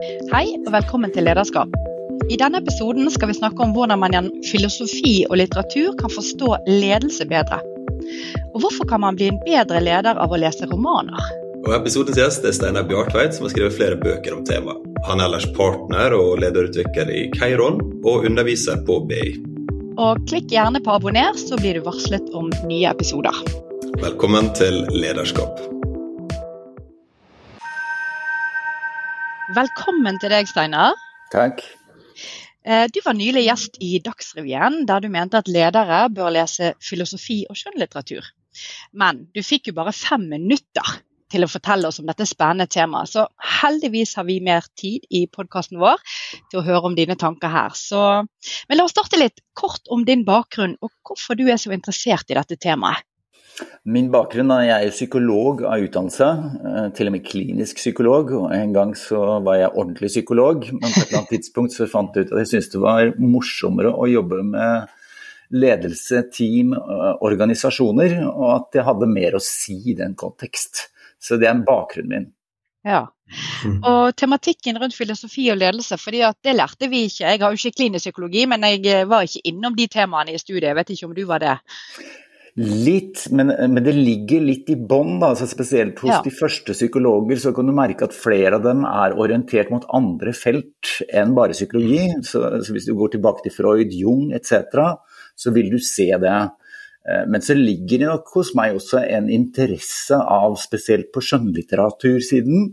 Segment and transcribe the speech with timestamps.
[0.00, 1.74] Hei og velkommen til Lederskap.
[2.32, 6.54] I denne episoden skal vi snakke om hvordan man gjennom filosofi og litteratur kan forstå
[6.68, 7.58] ledelse bedre.
[8.54, 11.20] Og hvorfor kan man bli en bedre leder av å lese romaner?
[11.66, 14.86] Og Episodens gjest er Steinar Bjartveit, som har skrevet flere bøker om temaet.
[15.08, 19.34] Han er ellers partner og lederutvikler i Keiron, og underviser på BI.
[20.00, 23.36] Og klikk gjerne på abonner, så blir du varslet om nye episoder.
[24.00, 25.60] Velkommen til Lederskap.
[29.50, 30.94] Velkommen til deg, Steinar.
[31.32, 31.64] Takk.
[32.62, 37.40] Eh, du var nylig gjest i Dagsrevyen, der du mente at ledere bør lese filosofi
[37.50, 38.28] og skjønnlitteratur.
[38.94, 41.00] Men du fikk jo bare fem minutter
[41.30, 43.10] til å fortelle oss om dette spennende temaet.
[43.10, 43.26] Så
[43.60, 45.98] heldigvis har vi mer tid i podkasten vår
[46.50, 47.74] til å høre om dine tanker her.
[47.74, 48.00] Så,
[48.68, 52.30] men la oss starte litt kort om din bakgrunn og hvorfor du er så interessert
[52.30, 53.02] i dette temaet.
[53.88, 56.28] Min bakgrunn er jeg er psykolog av utdannelse,
[56.70, 58.32] eh, til og med klinisk psykolog.
[58.36, 61.88] og En gang så var jeg ordentlig psykolog, men på et eller annet tidspunkt så
[61.88, 64.88] fant jeg ut at jeg syntes det var morsommere å jobbe med
[65.50, 70.88] ledelse, team, eh, organisasjoner, og at jeg hadde mer å si i den kontekst.
[71.20, 72.28] Så det er bakgrunnen min.
[72.84, 73.06] Ja.
[73.84, 77.26] Og tematikken rundt filosofi og ledelse, fordi det lærte vi ikke.
[77.28, 80.70] Jeg har jo ikke klinisk psykologi, men jeg var ikke innom de temaene i studiet.
[80.70, 81.58] Jeg vet ikke om du var det?
[82.60, 85.16] Litt, men, men det ligger litt i bånn.
[85.24, 86.20] Altså spesielt hos Ja.
[86.24, 90.34] de første psykologer så kan du merke at flere av dem er orientert mot andre
[90.36, 92.08] felt enn bare psykologi.
[92.26, 94.76] Så, så hvis du går tilbake til Freud, Jung etc.,
[95.40, 96.34] så vil du se det.
[97.08, 102.66] Eh, Men så ligger det nok hos meg også en interesse av spesielt på skjønnlitteratursiden,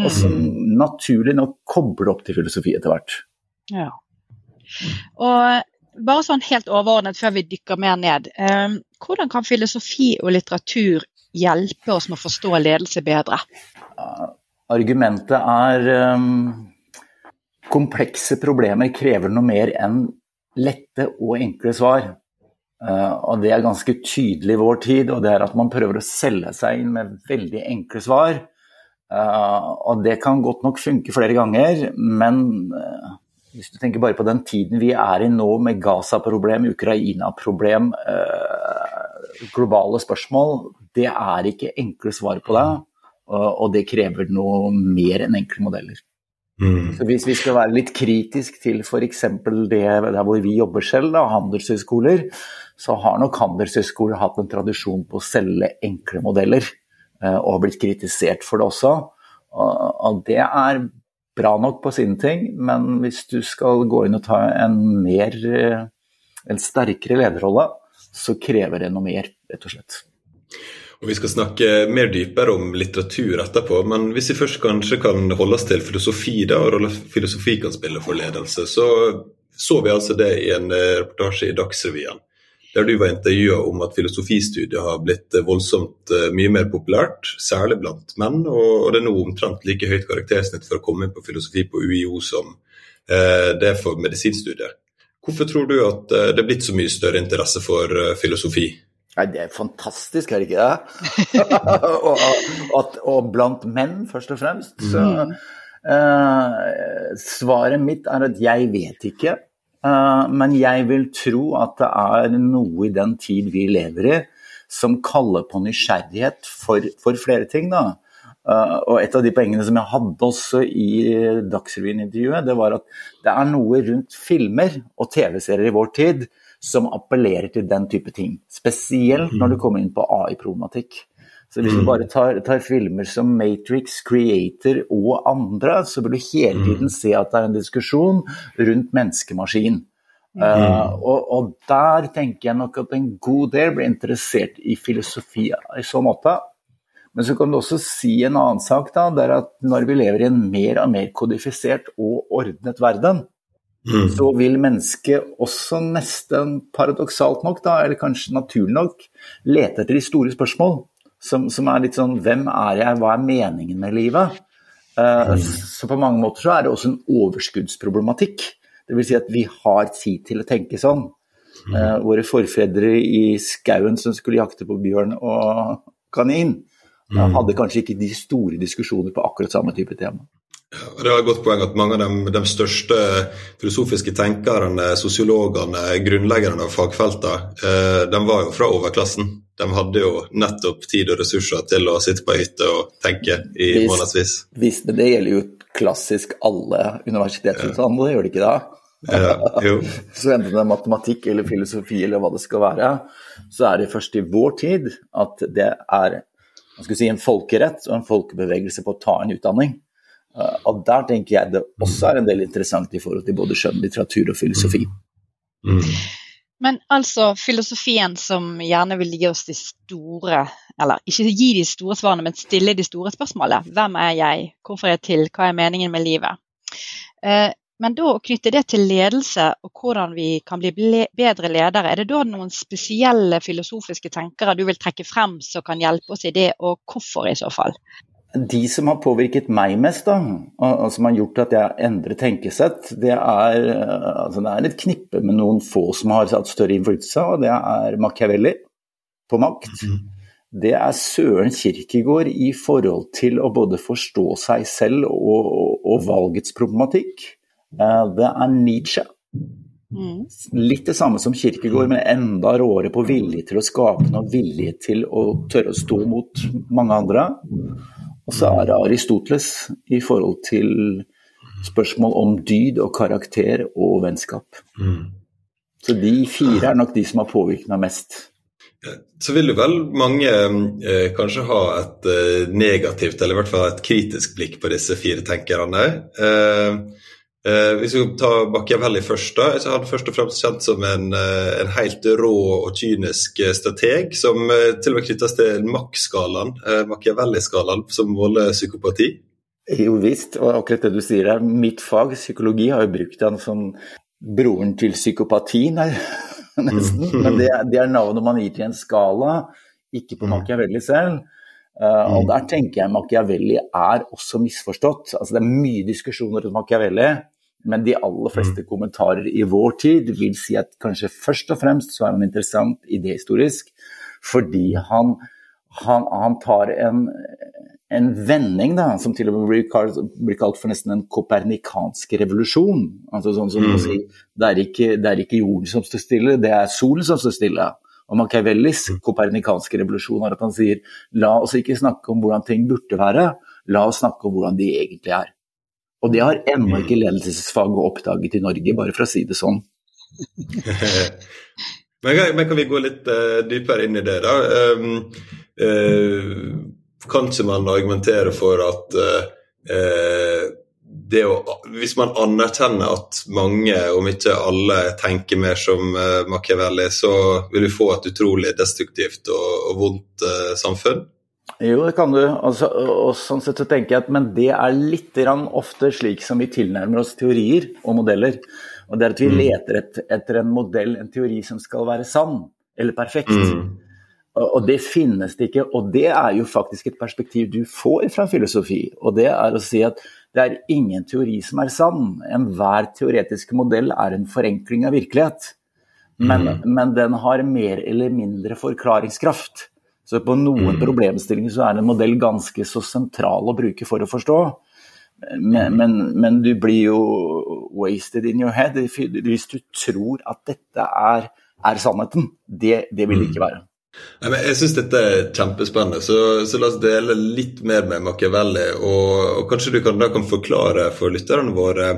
[0.00, 0.32] og som
[0.80, 3.18] naturlig nok kobler opp til filosofi etter hvert.
[3.70, 3.90] Ja.
[5.20, 5.62] Og
[5.94, 8.30] bare sånn helt overordnet før vi dykker mer ned.
[8.36, 13.40] eh, hvordan kan filosofi og litteratur hjelpe oss med å forstå ledelse bedre?
[14.74, 16.68] Argumentet er um,
[17.70, 20.04] komplekse problemer krever noe mer enn
[20.56, 22.12] lette og enkle svar.
[22.84, 25.98] Uh, og det er ganske tydelig i vår tid, og det er at man prøver
[25.98, 28.40] å selge seg inn med veldig enkle svar.
[29.12, 32.40] Uh, og det kan godt nok funke flere ganger, men
[32.74, 33.14] uh,
[33.54, 39.44] hvis du tenker bare på den tiden vi er i nå med Gaza-problem, Ukraina-problem, eh,
[39.54, 42.66] globale spørsmål, det er ikke enkle svar på det.
[43.34, 46.02] Og og det krever noe mer enn enkle modeller.
[46.60, 49.22] Så Hvis vi skal være litt kritisk til f.eks.
[49.70, 52.28] det der hvor vi jobber selv, da, handelshøyskoler,
[52.78, 56.62] så har nok handelshøyskoler hatt en tradisjon på å selge enkle modeller,
[57.22, 58.92] eh, og har blitt kritisert for det også.
[59.54, 60.84] Og og det er
[61.36, 65.36] bra nok på sine ting, men hvis du skal gå inn og ta en mer
[65.50, 65.84] eh,
[66.50, 67.68] en sterkere lederrolle,
[68.14, 70.02] så krever det noe mer, rett og slett.
[71.02, 75.32] Og Vi skal snakke mer dypere om litteratur etterpå, men hvis vi først kanskje kan
[75.36, 78.86] holde oss til filosofi, da, og filosofi kan spille for ledelse, så
[79.56, 82.18] så vi altså det i en eh, reportasje i Dagsrevyen.
[82.74, 87.30] Der du var intervjua om at filosofistudiet har blitt eh, voldsomt eh, mye mer populært,
[87.38, 91.14] særlig blant menn, og det er nå omtrent like høyt karaktersnitt for å komme inn
[91.14, 92.50] på filosofi på UiO som
[93.06, 94.80] eh, det er for medisinstudiet.
[95.24, 97.88] Hvorfor tror du at det er blitt så mye større interesse for
[98.20, 98.66] filosofi?
[99.14, 101.38] Nei, det er fantastisk, er det ikke det?
[102.10, 102.18] og,
[102.76, 104.74] og, og blant menn, først og fremst.
[104.90, 105.04] Så,
[105.86, 106.58] eh,
[107.22, 109.38] svaret mitt er at jeg vet ikke.
[109.84, 114.22] Eh, men jeg vil tro at det er noe i den tid vi lever i
[114.74, 117.68] som kaller på nysgjerrighet for, for flere ting.
[117.72, 117.98] da.
[118.44, 120.88] Eh, og et av de poengene som jeg hadde også i
[121.52, 122.88] Dagsrevyen-intervjuet, det var at
[123.24, 126.26] det er noe rundt filmer og TV-serier i vår tid
[126.64, 128.38] som appellerer til den type ting.
[128.48, 131.04] Spesielt når du kommer inn på AI-problematikk.
[131.54, 136.24] Så hvis du bare tar, tar filmer som Matrix, Creator og andre, så vil du
[136.32, 138.22] hele tiden se at det er en diskusjon
[138.58, 139.76] rundt menneskemaskin.
[140.34, 145.52] Uh, og, og der tenker jeg nok at en god del blir interessert i filosofi
[145.54, 146.32] i så måte.
[147.14, 149.98] Men så kan du også si en annen sak, da, det er at når vi
[150.00, 153.22] lever i en mer og mer kodifisert og ordnet verden,
[153.84, 159.06] så vil mennesket også nesten paradoksalt nok, da, eller kanskje naturlig nok,
[159.46, 160.80] lete etter de store spørsmål.
[161.24, 164.36] Som, som er litt sånn hvem er jeg, hva er meningen med livet?
[164.98, 168.44] Uh, Så på mange måter så er det også en overskuddsproblematikk.
[168.84, 171.06] Det vil si at vi har tid til å tenke sånn.
[171.70, 175.80] Uh, våre forfedre i skauen som skulle jakte på bjørn og
[176.14, 176.58] kanin,
[177.16, 180.26] uh, hadde kanskje ikke de store diskusjoner på akkurat samme type tema.
[180.74, 182.96] Det var et godt poeng at mange av de, de største
[183.62, 189.28] filosofiske tenkerne, sosiologene, grunnleggerne av fagfelter, eh, de var jo fra overklassen.
[189.58, 193.38] De hadde jo nettopp tid og ressurser til å sitte på ei hytte og tenke
[193.54, 194.32] i månedsvis.
[194.58, 195.42] Visst, men det gjelder jo
[195.74, 198.80] klassisk alle universitetsutdannede, gjør det ikke det?
[199.12, 199.78] Ja, jo.
[200.18, 202.90] så enten det er matematikk eller filosofi eller hva det skal være,
[203.52, 204.90] så er det først i vår tid
[205.22, 206.20] at det er
[206.88, 209.78] si, en folkerett og en folkebevegelse på å ta en utdanning.
[210.34, 213.54] Uh, og der tenker jeg det også er en del interessant i forhold til både
[213.58, 214.82] skjønnlitteratur og filosofi.
[215.64, 215.84] Mm.
[216.62, 220.44] Men altså filosofien som gjerne vil gi oss de store
[220.80, 223.74] Eller ikke gi de store svarene, men stille de store spørsmålene.
[223.74, 224.46] Hvem er jeg?
[224.66, 225.28] Hvorfor er jeg til?
[225.30, 226.40] Hva er meningen med livet?
[227.22, 227.52] Uh,
[227.82, 230.70] men da å knytte det til ledelse og hvordan vi kan bli
[231.14, 235.82] bedre ledere, er det da noen spesielle filosofiske tenkere du vil trekke frem som kan
[235.82, 237.74] hjelpe oss i det, og hvorfor i så fall?
[238.34, 240.16] De som har påvirket meg mest, da,
[240.58, 243.68] og som har gjort at jeg endrer tenkesett, det er,
[244.24, 247.52] altså det er et knippe med noen få som har hatt større innflytelse, og det
[247.54, 248.56] er Machiavelli
[249.30, 249.70] på makt.
[249.84, 250.02] Mhm.
[250.54, 256.04] Det er Søren Kirkegård i forhold til å både forstå seg selv og, og, og
[256.06, 257.24] valgets problematikk.
[257.74, 259.02] Eh, det er Nietzsche.
[259.94, 260.24] Mm.
[260.58, 264.76] Litt det samme som Kirkegård, men enda råere på vilje til å skape noe, vilje
[264.88, 267.26] til å tørre å stå mot mange andre.
[268.28, 269.50] Og så er det Aristoteles
[269.92, 270.70] i forhold til
[271.64, 274.46] spørsmål om dyd og karakter og vennskap.
[274.80, 275.12] Mm.
[275.84, 278.16] Så de fire er nok de som har påvirket meg mest.
[279.20, 283.66] Så vil jo vel mange eh, kanskje ha et eh, negativt, eller i hvert fall
[283.70, 285.84] et kritisk blikk på disse fire tenkerne.
[286.20, 287.06] Eh,
[287.44, 291.10] Eh, hvis vi tar Machiavelli først, da, er han først og fremst kjent som en,
[291.12, 295.66] eh, en helt rå og kynisk eh, strateg, som eh, til og med knyttes til
[295.68, 299.10] Max-skalaen, eh, Machiavelli-skalaen, som måler psykopati.
[299.76, 303.36] Jo visst, og akkurat det du sier her, mitt fag, psykologi, har jo brukt han
[303.40, 303.66] som
[304.24, 307.04] broren til psykopati, nesten.
[307.10, 307.20] Mm.
[307.26, 309.36] Men det, det, er navnet man gir til en skala,
[309.92, 310.32] ikke på mm.
[310.32, 311.20] Machiavelli selv.
[311.74, 315.16] Uh, og der tenker jeg Machiavelli er også misforstått.
[315.18, 317.08] Altså, det er mye diskusjoner om Machiavelli,
[317.64, 318.68] men de aller fleste mm.
[318.68, 322.80] kommentarer i vår tid vil si at kanskje først og fremst så er han interessant
[322.92, 323.72] idehistorisk
[324.24, 325.14] fordi han,
[325.84, 327.06] han, han tar en,
[327.92, 332.16] en vending da, som til og med blir kalt, blir kalt, for nesten en kopernikansk
[332.22, 332.86] revolusjon.
[333.12, 333.76] Altså sånn som mm.
[333.84, 333.98] si,
[334.40, 337.36] det, er ikke, det er ikke jorden som står stille, det er solen som står
[337.36, 337.68] stille.
[338.08, 339.00] Og Machiavellis mm.
[339.04, 340.80] kopernikanske revolusjon er at han sier
[341.20, 343.30] la oss ikke snakke om hvordan ting burde være,
[343.72, 345.32] la oss snakke om hvordan de egentlig er.
[346.04, 349.62] Og det har ennå ikke ledelsesfaget oppdaget i Norge, bare for å si det sånn.
[352.04, 354.34] men, men, kan vi gå litt uh, dypere inn i det, da?
[354.74, 354.98] Um,
[355.64, 356.28] uh,
[357.08, 360.52] kan ikke man argumentere for at uh,
[361.14, 361.38] det å,
[361.72, 365.96] hvis man anerkjenner at mange, om ikke alle, tenker mer som
[366.28, 367.14] Machiavelli, så
[367.52, 370.26] vil vi få et utrolig destruktivt og, og vondt
[370.60, 371.02] samfunn?
[371.62, 372.22] Jo, det kan du.
[372.24, 376.40] Altså, og sånn sett så tenker jeg at Men det er litt ofte slik som
[376.40, 378.40] vi tilnærmer oss teorier og modeller.
[378.88, 379.38] Og det er at vi mm.
[379.38, 382.42] leter et, etter en modell, en teori som skal være sann
[382.76, 383.30] eller perfekt.
[383.30, 383.76] Mm.
[384.34, 385.66] Og, og, det finnes det ikke.
[385.76, 388.88] Og det er jo faktisk et perspektiv du får fra filosofi.
[389.00, 390.00] Og det er å si at
[390.34, 392.16] det er ingen teori som er sann.
[392.34, 395.52] Enhver teoretisk modell er en forenkling av virkelighet.
[396.18, 396.66] Men, mm.
[396.74, 399.68] men den har mer eller mindre forklaringskraft.
[400.04, 400.80] Så på noen mm.
[400.82, 404.38] problemstillinger så er en modell ganske så sentral å bruke for å forstå.
[405.40, 406.98] Men, men, men, du blir jo
[407.72, 411.30] wasted in your head hvis du tror at dette er,
[411.64, 412.34] er sannheten.
[412.44, 413.46] Det, det, vil det ikke mm.
[413.46, 413.62] være.
[414.24, 418.66] Nei, jeg syns dette er kjempespennende, så, så, la oss dele litt mer med Machiavelli.
[418.80, 421.90] Og, og kanskje du kan, da kan forklare for lytterne våre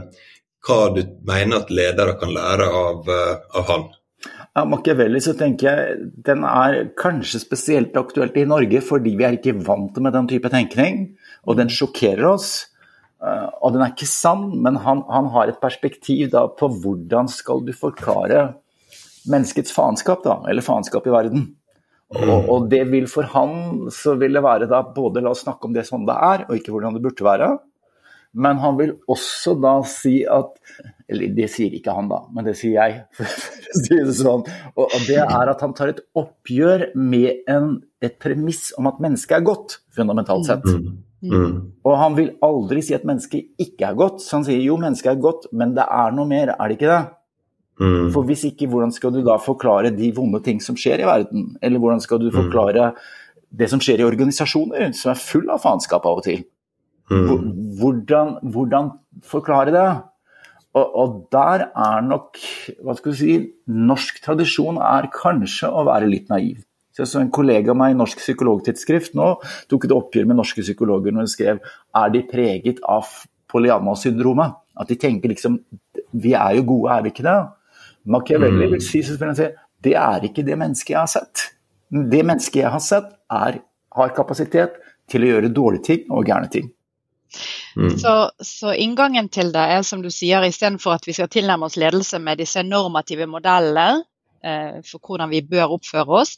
[0.67, 3.87] hva du mener at ledere kan lære av, eh, av han?
[4.57, 9.37] Ja, Machiavelli så tenker jeg den er kanskje spesielt aktuelt i Norge fordi vi er
[9.37, 11.11] ikke vant med den type tenkning,
[11.45, 12.71] og den sjokkerer oss.
[13.21, 17.29] Eh, og den er ikke sann, men han, han har et perspektiv da, på hvordan
[17.29, 18.47] skal du forklare
[19.29, 21.47] menneskets faenskap, da, eller faenskap i verden.
[22.17, 25.67] Og, og, det vil for han så vil det være da både la oss snakke
[25.69, 27.55] om det sånn det er, og ikke hvordan det burde være.
[28.37, 30.55] Men han vil også da si at
[31.07, 33.01] Eller det sier ikke han, da, men det sier jeg.
[33.17, 34.47] for å si det sånn.
[34.75, 39.39] Og, det er at han tar et oppgjør med en, et premiss om at mennesket
[39.39, 40.67] er godt, fundamentalt sett.
[40.67, 41.03] Mm.
[41.27, 41.53] Mm.
[41.87, 44.25] Og han vil aldri si at mennesket ikke er godt.
[44.25, 46.91] Så han sier jo, mennesket er godt, men det er noe mer, er det ikke
[46.91, 47.05] det?
[47.77, 48.11] Mm.
[48.15, 51.55] For hvis ikke, hvordan skal du da forklare de vonde ting som skjer i verden?
[51.65, 52.37] Eller hvordan skal du mm.
[52.39, 52.91] forklare
[53.57, 56.45] det som skjer i organisasjoner, som er full av faenskap av og til?
[57.13, 57.77] Mm.
[57.79, 58.91] Hvordan, hvordan,
[59.23, 59.89] forklare det?
[60.77, 62.37] Og, og, der er nok
[62.85, 63.37] hva skal du si,
[63.73, 66.61] Norsk tradisjon er kanskje å være litt naiv.
[66.97, 69.35] Så En kollega av meg i Norsk psykologtidsskrift nå
[69.71, 71.59] tok et oppgjør med norske psykologer når hun skrev
[72.01, 73.09] er de preget av
[73.53, 74.57] Pollyanna-syndromet.
[74.77, 75.61] At de tenker liksom
[76.17, 77.37] Vi er jo gode, er vi ikke det?
[78.09, 79.03] Machiavelli vil si
[79.85, 81.43] det er ikke det mennesket jeg har sett.
[81.93, 83.61] Det mennesket jeg har sett, er,
[83.95, 84.79] har kapasitet
[85.11, 86.71] til å gjøre dårlige ting og gærne ting.
[87.77, 87.93] Mm.
[88.01, 91.79] Så, så, inngangen til det er som du sier, istedenfor at vi skal tilnærme oss
[91.81, 94.05] ledelse med disse normative modellene
[94.45, 96.37] eh, for hvordan vi bør oppføre oss,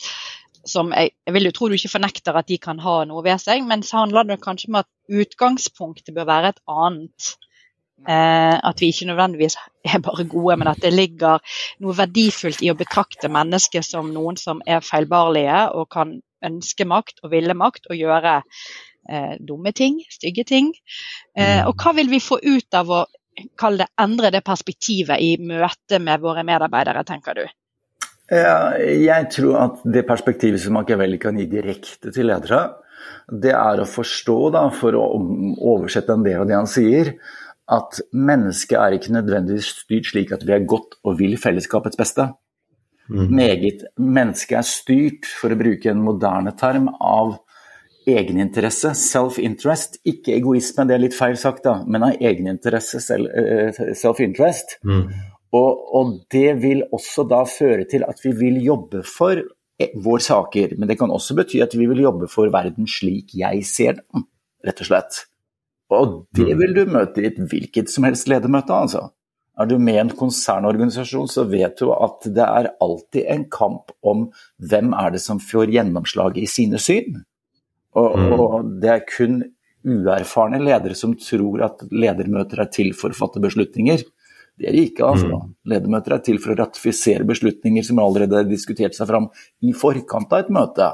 [0.69, 3.41] som jeg, jeg, vil jo tro du ikke fornekter at de kan ha noe ved
[3.43, 7.35] seg, men så handler det kanskje om at utgangspunktet bør være et annet.
[8.07, 9.57] Eh, at vi ikke nødvendigvis
[9.91, 11.43] er bare gode, men at det ligger
[11.83, 17.25] noe verdifullt i å betrakte mennesket som noen som er feilbarlige og kan ønske makt
[17.25, 18.37] og ville makt og gjøre
[19.41, 20.73] dumme ting, stygge ting.
[21.37, 23.05] Eh, og hva vil vi få ut av å
[23.59, 27.45] kalle det, endre det perspektivet i møte med våre medarbeidere, tenker du?
[28.29, 32.67] Ja, jeg tror at det perspektivet som Machiavelli kan gi direkte til ledere,
[33.29, 35.05] det er å forstå, da, for å
[35.73, 37.15] oversette en del av det han sier,
[37.69, 42.31] at mennesket er ikke nødvendigvis styrt slik at vi er godt og vil fellesskapets beste.
[43.09, 43.29] Mm.
[43.33, 43.85] Meget.
[44.01, 47.37] Mennesket er styrt, for å bruke en moderne term, av
[48.09, 50.01] egeninteresse, self-interest.
[50.09, 54.79] Ikke egoisme, det er litt feil sagt, da, men av egeninteresse, eh, self-interest.
[54.87, 55.05] Mm.
[55.57, 60.25] Og, og, det vil også da føre til at vi vil jobbe for eh, vår
[60.25, 60.77] saker.
[60.79, 64.27] Men det kan også bety at vi vil jobbe for verden slik jeg ser den,
[64.67, 65.23] rett og slett.
[65.89, 66.59] Og det mm.
[66.61, 69.09] vil du møte i et hvilket som helst ledermøte, altså.
[69.59, 73.91] Er du med i en konsernorganisasjon, så vet du at det er alltid en kamp
[74.07, 74.29] om
[74.71, 77.25] hvem er det som får gjennomslag i sine syn.
[77.97, 78.33] Og, mm.
[78.35, 79.41] og det er kun
[79.89, 84.03] uerfarne ledere som tror at ledermøter er til for å fatte beslutninger.
[84.59, 85.07] Det er de ikke.
[85.07, 85.39] altså.
[85.39, 85.53] Mm.
[85.71, 89.29] Ledermøter er til for å ratifisere beslutninger som allerede har diskutert seg fram
[89.63, 90.89] i forkant av et møte.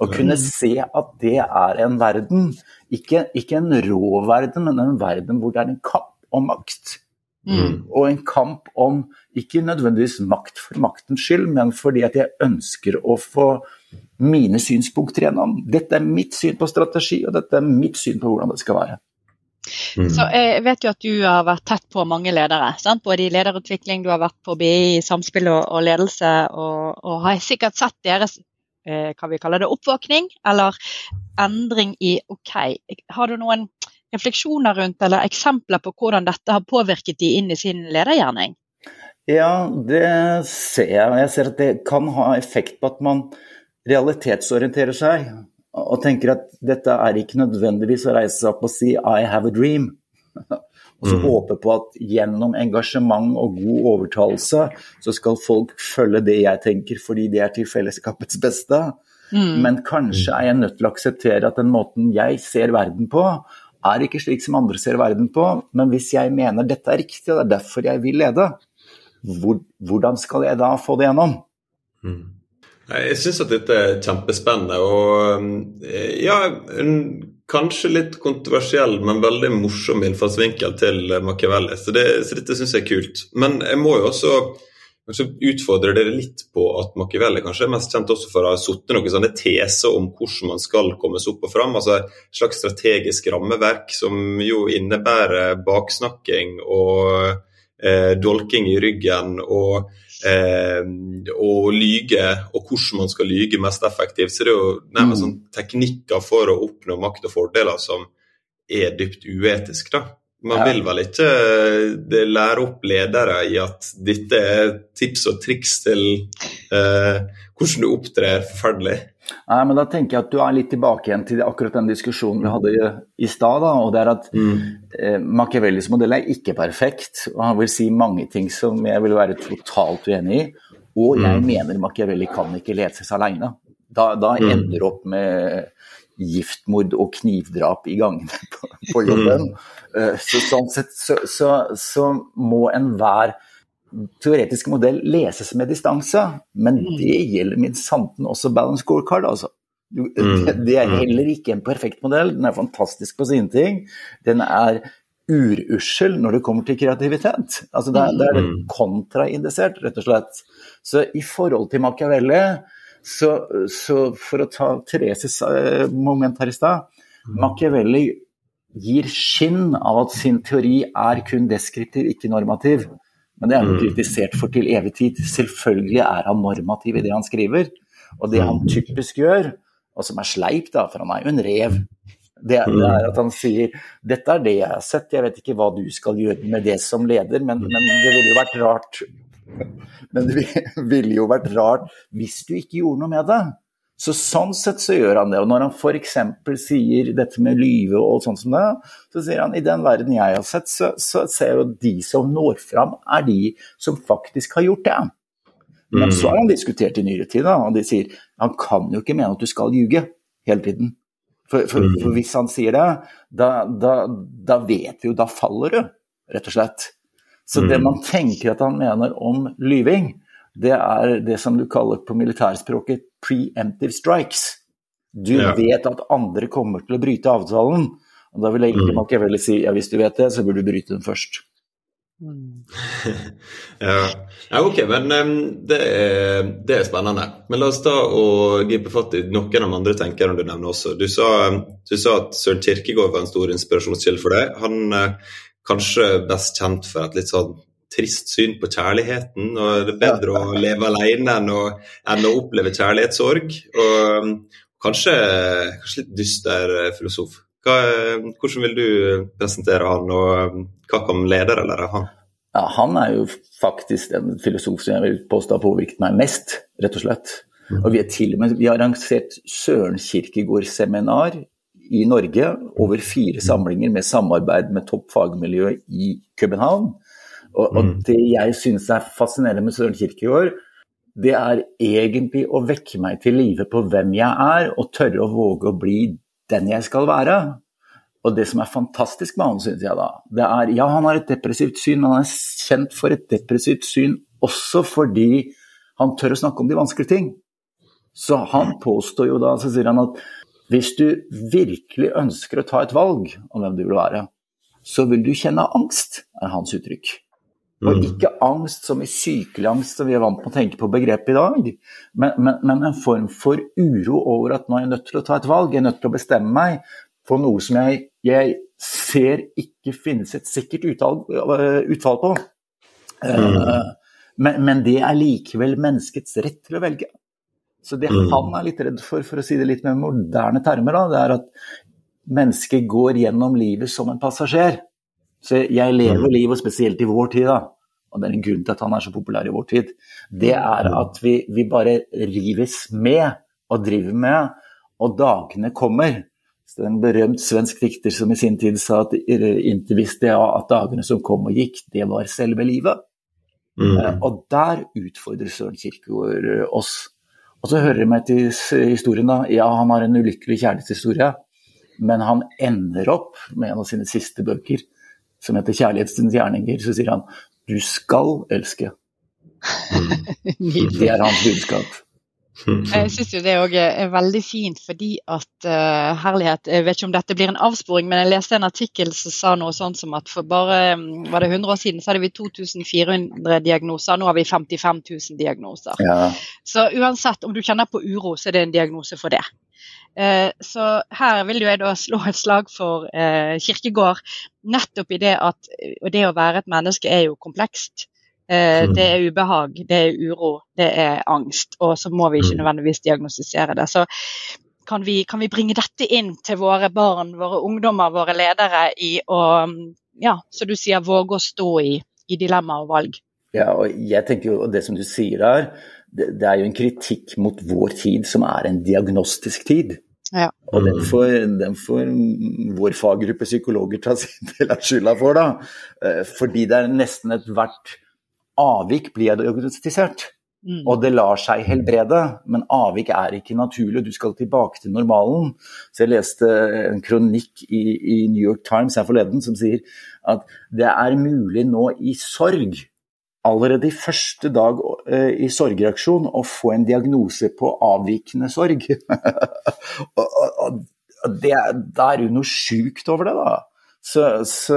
[0.00, 2.48] Å kunne se at det er en verden,
[2.88, 6.96] ikke, ikke en rå verden, men en verden hvor det er en kamp om makt.
[7.48, 7.76] Mm.
[7.88, 9.02] Og en kamp om
[9.36, 13.50] ikke nødvendigvis makt for maktens skyld, men fordi at jeg ønsker å få
[14.20, 15.58] mine synspunkter gjennom.
[15.70, 18.78] Dette er mitt syn på strategi, og dette er mitt syn på hvordan det skal
[18.80, 18.98] være.
[19.96, 20.08] Mm.
[20.08, 22.72] Så Jeg vet jo at du har vært tett på mange ledere.
[22.80, 23.02] Sant?
[23.04, 27.16] Både i lederutvikling, du har vært på BI i samspill og, og ledelse, og, og,
[27.26, 28.38] har sikkert sett deres
[28.88, 30.76] eh, hva vi kaller det, oppvåkning, eller
[31.40, 32.56] endring i OK.
[33.12, 33.68] Har du noen
[34.10, 38.56] refleksjoner rundt eller eksempler på hvordan dette har påvirket de inn i sin ledergjerning?
[39.30, 40.02] Ja, det
[40.48, 41.18] ser jeg.
[41.22, 43.28] Jeg ser at det kan ha effekt på at man
[43.88, 45.30] realitetsorienterer seg
[45.80, 49.48] og tenker at dette er ikke nødvendigvis å reise seg opp og si 'I have
[49.48, 49.92] a dream'.
[51.00, 51.22] og så mm.
[51.24, 54.66] håpe på at gjennom engasjement og god overtalelse
[55.02, 58.82] så skal folk følge det jeg tenker fordi det er til fellesskapets beste.
[59.32, 59.62] Mm.
[59.64, 63.24] Men kanskje er jeg nødt til å akseptere at den måten jeg ser verden på,
[63.86, 65.46] er ikke slik som andre ser verden på.
[65.72, 68.50] Men hvis jeg mener dette er riktig, og det er derfor jeg vil lede,
[69.40, 71.38] hvor, hvordan skal jeg da få det gjennom?
[72.04, 72.39] Mm.
[72.90, 74.78] Jeg syns at dette er kjempespennende.
[74.82, 76.40] Og eh, ja,
[76.80, 76.96] en
[77.50, 81.78] kanskje litt kontroversiell, men veldig morsom innfallsvinkel til Machiavelli.
[81.78, 83.24] Så, det, så dette syns jeg er kult.
[83.38, 84.34] Men jeg må jo også
[85.10, 88.92] utfordre dere litt på at Machiavelli kanskje er mest kjent også for å ha satt
[88.94, 91.74] noen sånne teser om hvordan man skal komme seg opp og fram.
[91.78, 97.32] Altså et slags strategisk rammeverk som jo innebærer baksnakking og
[97.82, 99.40] eh, dolking i ryggen.
[99.42, 99.90] og
[100.26, 100.80] eh,
[101.34, 104.34] å lyge, og hvordan man skal lyge mest effektivt.
[104.34, 105.26] Så det er jo nærmest mm.
[105.26, 108.06] sånn teknikker for å oppnå makt og fordeler som
[108.70, 110.04] er dypt uetisk, da.
[110.40, 115.74] Man vil vel ikke eh, lære opp ledere i at dette er tips og triks
[115.84, 116.04] til
[116.72, 117.18] eh,
[117.60, 118.96] hvordan du opptrer forferdelig?
[119.50, 122.44] Nei, men Da tenker jeg at du er litt tilbake igjen til akkurat den diskusjonen
[122.44, 123.64] vi hadde i, stad.
[123.66, 124.54] og det er at mm.
[124.98, 127.26] eh, Machiavellis modell er ikke perfekt.
[127.34, 130.46] og Han vil si mange ting som jeg vil være totalt uenig i.
[131.00, 131.46] Og jeg mm.
[131.46, 133.54] mener Machiavelli kan ikke leses alene.
[133.90, 134.50] Da, da mm.
[134.50, 135.70] ender du opp med
[136.20, 139.50] giftmord og knivdrap i gangene på, på jobben.
[139.94, 140.18] Mm.
[140.20, 143.34] Så sånn sett så, så, så må enhver
[144.22, 146.22] teoretiske modell leses med distanse,
[146.54, 146.92] men mm.
[147.00, 149.50] det gjelder min santen også balance scorecard, altså.
[149.90, 150.46] Mm.
[150.66, 152.34] Det er heller ikke en perfekt modell.
[152.36, 153.80] Den er fantastisk på sine ting.
[154.26, 154.84] Den er
[155.30, 157.62] urussel når det kommer til kreativitet.
[157.70, 160.40] Altså det, det er kontraindisert, rett og slett.
[160.86, 162.40] Så i forhold til Machiavelli
[163.02, 163.34] så,
[163.72, 167.38] så for å ta Thereses eh, moment her i stad mm.
[167.40, 168.02] Machiavelli
[168.76, 172.84] gir skinn av at sin teori er kun deskriptiv, ikke normativ.
[173.40, 173.80] Men det er han mm.
[173.80, 175.20] kritisert for til evig tid.
[175.32, 177.70] Selvfølgelig er han normativ i det han skriver.
[178.18, 179.52] Og det han typisk gjør,
[179.96, 181.78] og som er sleip, da, for han er jo en rev,
[182.40, 185.40] det er, det er, at han sier dette er det jeg har sett, jeg vet
[185.42, 188.56] ikke hva du skal gjøre med det som leder, men, men det ville jo vært
[188.62, 189.02] rart
[190.14, 190.44] Men det
[190.88, 193.40] ville jo vært rart hvis du ikke gjorde noe med det.
[194.00, 195.42] Så Sånn sett så gjør han det.
[195.42, 196.14] Og når han f.eks.
[196.62, 198.66] sier dette med lyve og sånn som det,
[199.12, 202.30] så sier han i den verden jeg har sett, så, så ser jo de som
[202.32, 203.40] når fram, er de
[203.76, 205.00] som faktisk har gjort det.
[205.90, 209.02] Men så har han diskutert i nyere tid, da, og de sier han kan jo
[209.02, 210.04] ikke mene at du skal ljuge
[210.48, 210.94] hele tiden.
[211.50, 212.14] For, for, for mm.
[212.14, 212.86] hvis han sier det,
[213.34, 215.80] da, da, da, vet vi jo, da faller du,
[216.30, 216.92] rett og slett.
[217.42, 217.86] Så det mm.
[217.88, 220.12] man tenker at han mener om lyving,
[220.54, 224.46] det er det som du kaller på militærspråket preemptive strikes.
[225.10, 225.54] Du ja.
[225.58, 227.88] vet at andre kommer til å bryte avtalen.
[228.30, 228.98] Og da vil jeg egentlig mm.
[229.00, 231.42] Machiavelli si ja, hvis du vet det, så burde du bryte den først.
[233.80, 234.10] ja.
[234.50, 234.60] ja.
[234.60, 235.30] ok, men um,
[235.66, 237.24] det, er, det, er, spennende.
[237.48, 240.70] Men la oss ta og gripe fatt i noen av de andre tenkerne du nevner
[240.70, 240.94] også.
[241.00, 241.48] Du sa,
[241.88, 244.52] du sa at Søren Kirkegård var en stor inspirasjonskilde for deg.
[244.60, 245.38] Han er uh,
[245.70, 247.56] kanskje best kjent for et litt sånn
[247.90, 249.52] trist syn på kjærligheten.
[249.58, 251.60] og Det er bedre å leve alene enn å,
[252.12, 253.56] enn å oppleve kjærlighetssorg.
[253.84, 254.30] Og
[254.84, 255.16] kanskje,
[255.82, 257.40] kanskje litt dyster eh, filosof.
[257.66, 257.76] Hva,
[258.40, 258.88] hvordan vil du
[259.36, 262.08] presentere han, og hva kan ledere lære av han?
[262.56, 263.26] Ja, han er jo
[263.60, 267.34] faktisk en filosof som jeg vil påstå har påvirket meg mest, rett og slett.
[267.68, 267.84] Mm.
[267.84, 271.36] Og vi, til og med, vi har arrangert Søren Kirkegård-seminar
[271.90, 272.48] i Norge
[272.82, 276.90] over fire samlinger med samarbeid med topp fagmiljø i København.
[277.56, 277.94] Og, og mm.
[278.06, 280.52] det jeg syns er fascinerende med Søren Kirkegård,
[281.20, 285.32] det er egentlig å vekke meg til live på hvem jeg er, og tørre å
[285.32, 285.98] våge å bli
[286.50, 287.36] den jeg skal være.
[288.26, 291.20] Og det som er fantastisk med han, syns jeg da, det er ja, han har
[291.20, 292.34] et depressivt syn, men han er
[292.66, 295.30] kjent for et depressivt syn også fordi
[296.00, 297.32] han tør å snakke om de vanskelige ting.
[298.16, 300.20] Så han påstår jo da, så sier han at
[300.70, 301.06] hvis du
[301.52, 304.24] virkelig ønsker å ta et valg om hvem du vil være,
[304.86, 307.18] så vil du kjenne angst, er hans uttrykk.
[307.80, 308.02] Og mm.
[308.10, 311.32] ikke angst som i sykelig angst, som vi er vant med å tenke på begrepet
[311.32, 311.68] i dag,
[312.12, 315.24] men, men, men, en form for uro over at nå er jeg nødt til å
[315.24, 316.82] ta et valg, jeg er nødt til å bestemme meg
[317.28, 322.34] for noe som jeg, jeg ser ikke finnes et sikkert utfall, øh, utfall på.
[323.24, 323.56] Mm.
[323.56, 323.88] Uh,
[324.40, 327.08] men, men, det er likevel menneskets rett til å velge.
[327.84, 328.28] Så det mm.
[328.32, 331.20] han er litt redd for, for å si det litt med moderne termer, da, det
[331.20, 331.48] er at
[332.30, 334.82] mennesket går gjennom livet som en passasjer.
[335.44, 336.32] Så jeg lever mm.
[336.34, 337.60] livet, spesielt i vår tid, da,
[338.10, 339.92] og det er en grunn til at han er så populær i vår tid,
[340.42, 340.96] det er mm.
[341.00, 343.38] at vi, vi bare rives med
[343.70, 344.66] og driver med,
[345.00, 346.18] og dagene kommer.
[346.66, 350.28] Så det er en berømt svensk dikter som i sin tid sa at inntil visste
[350.28, 353.00] jeg at dagene som kom og gikk, det var selve livet.
[353.80, 353.96] Mm.
[353.96, 357.08] Uh, og der utfordrer Søren Kirkegård eh, oss.
[357.62, 358.50] Og så hører jeg meg til
[358.90, 359.42] historien, da.
[359.52, 361.30] Ja, han har en ulykkelig kjærlighetshistorie,
[362.06, 364.82] men han ender opp med en av sine siste bøker
[365.42, 367.22] som heter 'Kjærlighetens gjerninger', så sier han
[367.68, 368.90] 'du skal elske'.
[371.00, 372.00] det er hans budskap.
[372.66, 377.08] Jeg syns jo det òg er veldig fint, fordi at uh, herlighet Jeg vet ikke
[377.08, 380.12] om dette blir en avsporing, men jeg leste en artikkel som sa noe sånt som
[380.18, 384.28] at for bare mm, var det 100 år siden så hadde vi 2400 diagnoser, nå
[384.28, 386.04] har vi 55 000 diagnoser.
[386.04, 386.30] Ja.
[386.66, 389.44] Så uansett om du kjenner på uro, så er det en diagnose for det.
[390.18, 394.22] Eh, så her vil jeg da slå et slag for eh, kirkegård,
[394.66, 395.70] nettopp i det at
[396.12, 398.08] det å være et menneske er jo komplekst.
[398.50, 398.96] Eh, mm.
[398.96, 401.78] Det er ubehag, det er uro, det er angst.
[401.80, 402.62] Og så må vi ikke mm.
[402.62, 403.86] nødvendigvis diagnostisere det.
[403.90, 404.04] Så
[404.90, 409.16] kan vi, kan vi bringe dette inn til våre barn, våre ungdommer, våre ledere i
[409.22, 409.40] å,
[410.18, 411.94] ja, så du sier, våge å stå i,
[412.26, 413.20] i dilemma og valg?
[413.54, 415.70] Ja, og jeg tenker jo, det som du sier der,
[416.16, 419.98] det, er jo en kritikk mot vår tid som er en diagnostisk tid.
[420.30, 420.48] Ja.
[420.70, 422.10] Og den får, den får,
[422.78, 425.46] vår faggruppe psykologer ta sin del av skylda for, da.
[426.04, 427.96] Eh, fordi det er nesten ethvert
[428.60, 430.28] avvik blir diagnostisert.
[430.60, 430.82] Mm.
[430.84, 432.18] Og det lar seg helbrede,
[432.52, 435.54] men avvik er ikke naturlig, du skal tilbake til normalen.
[435.88, 436.50] Så jeg leste
[436.90, 439.80] en kronikk i, i New York Times her forleden som sier
[440.28, 442.76] at det er mulig nå i sorg
[443.46, 448.86] allerede i første dag uh, i sorgreaksjon å få en diagnose på avvikende sorg.
[451.42, 451.54] det,
[451.96, 453.58] da er jo noe sjukt over det, da.
[454.00, 454.76] Så, så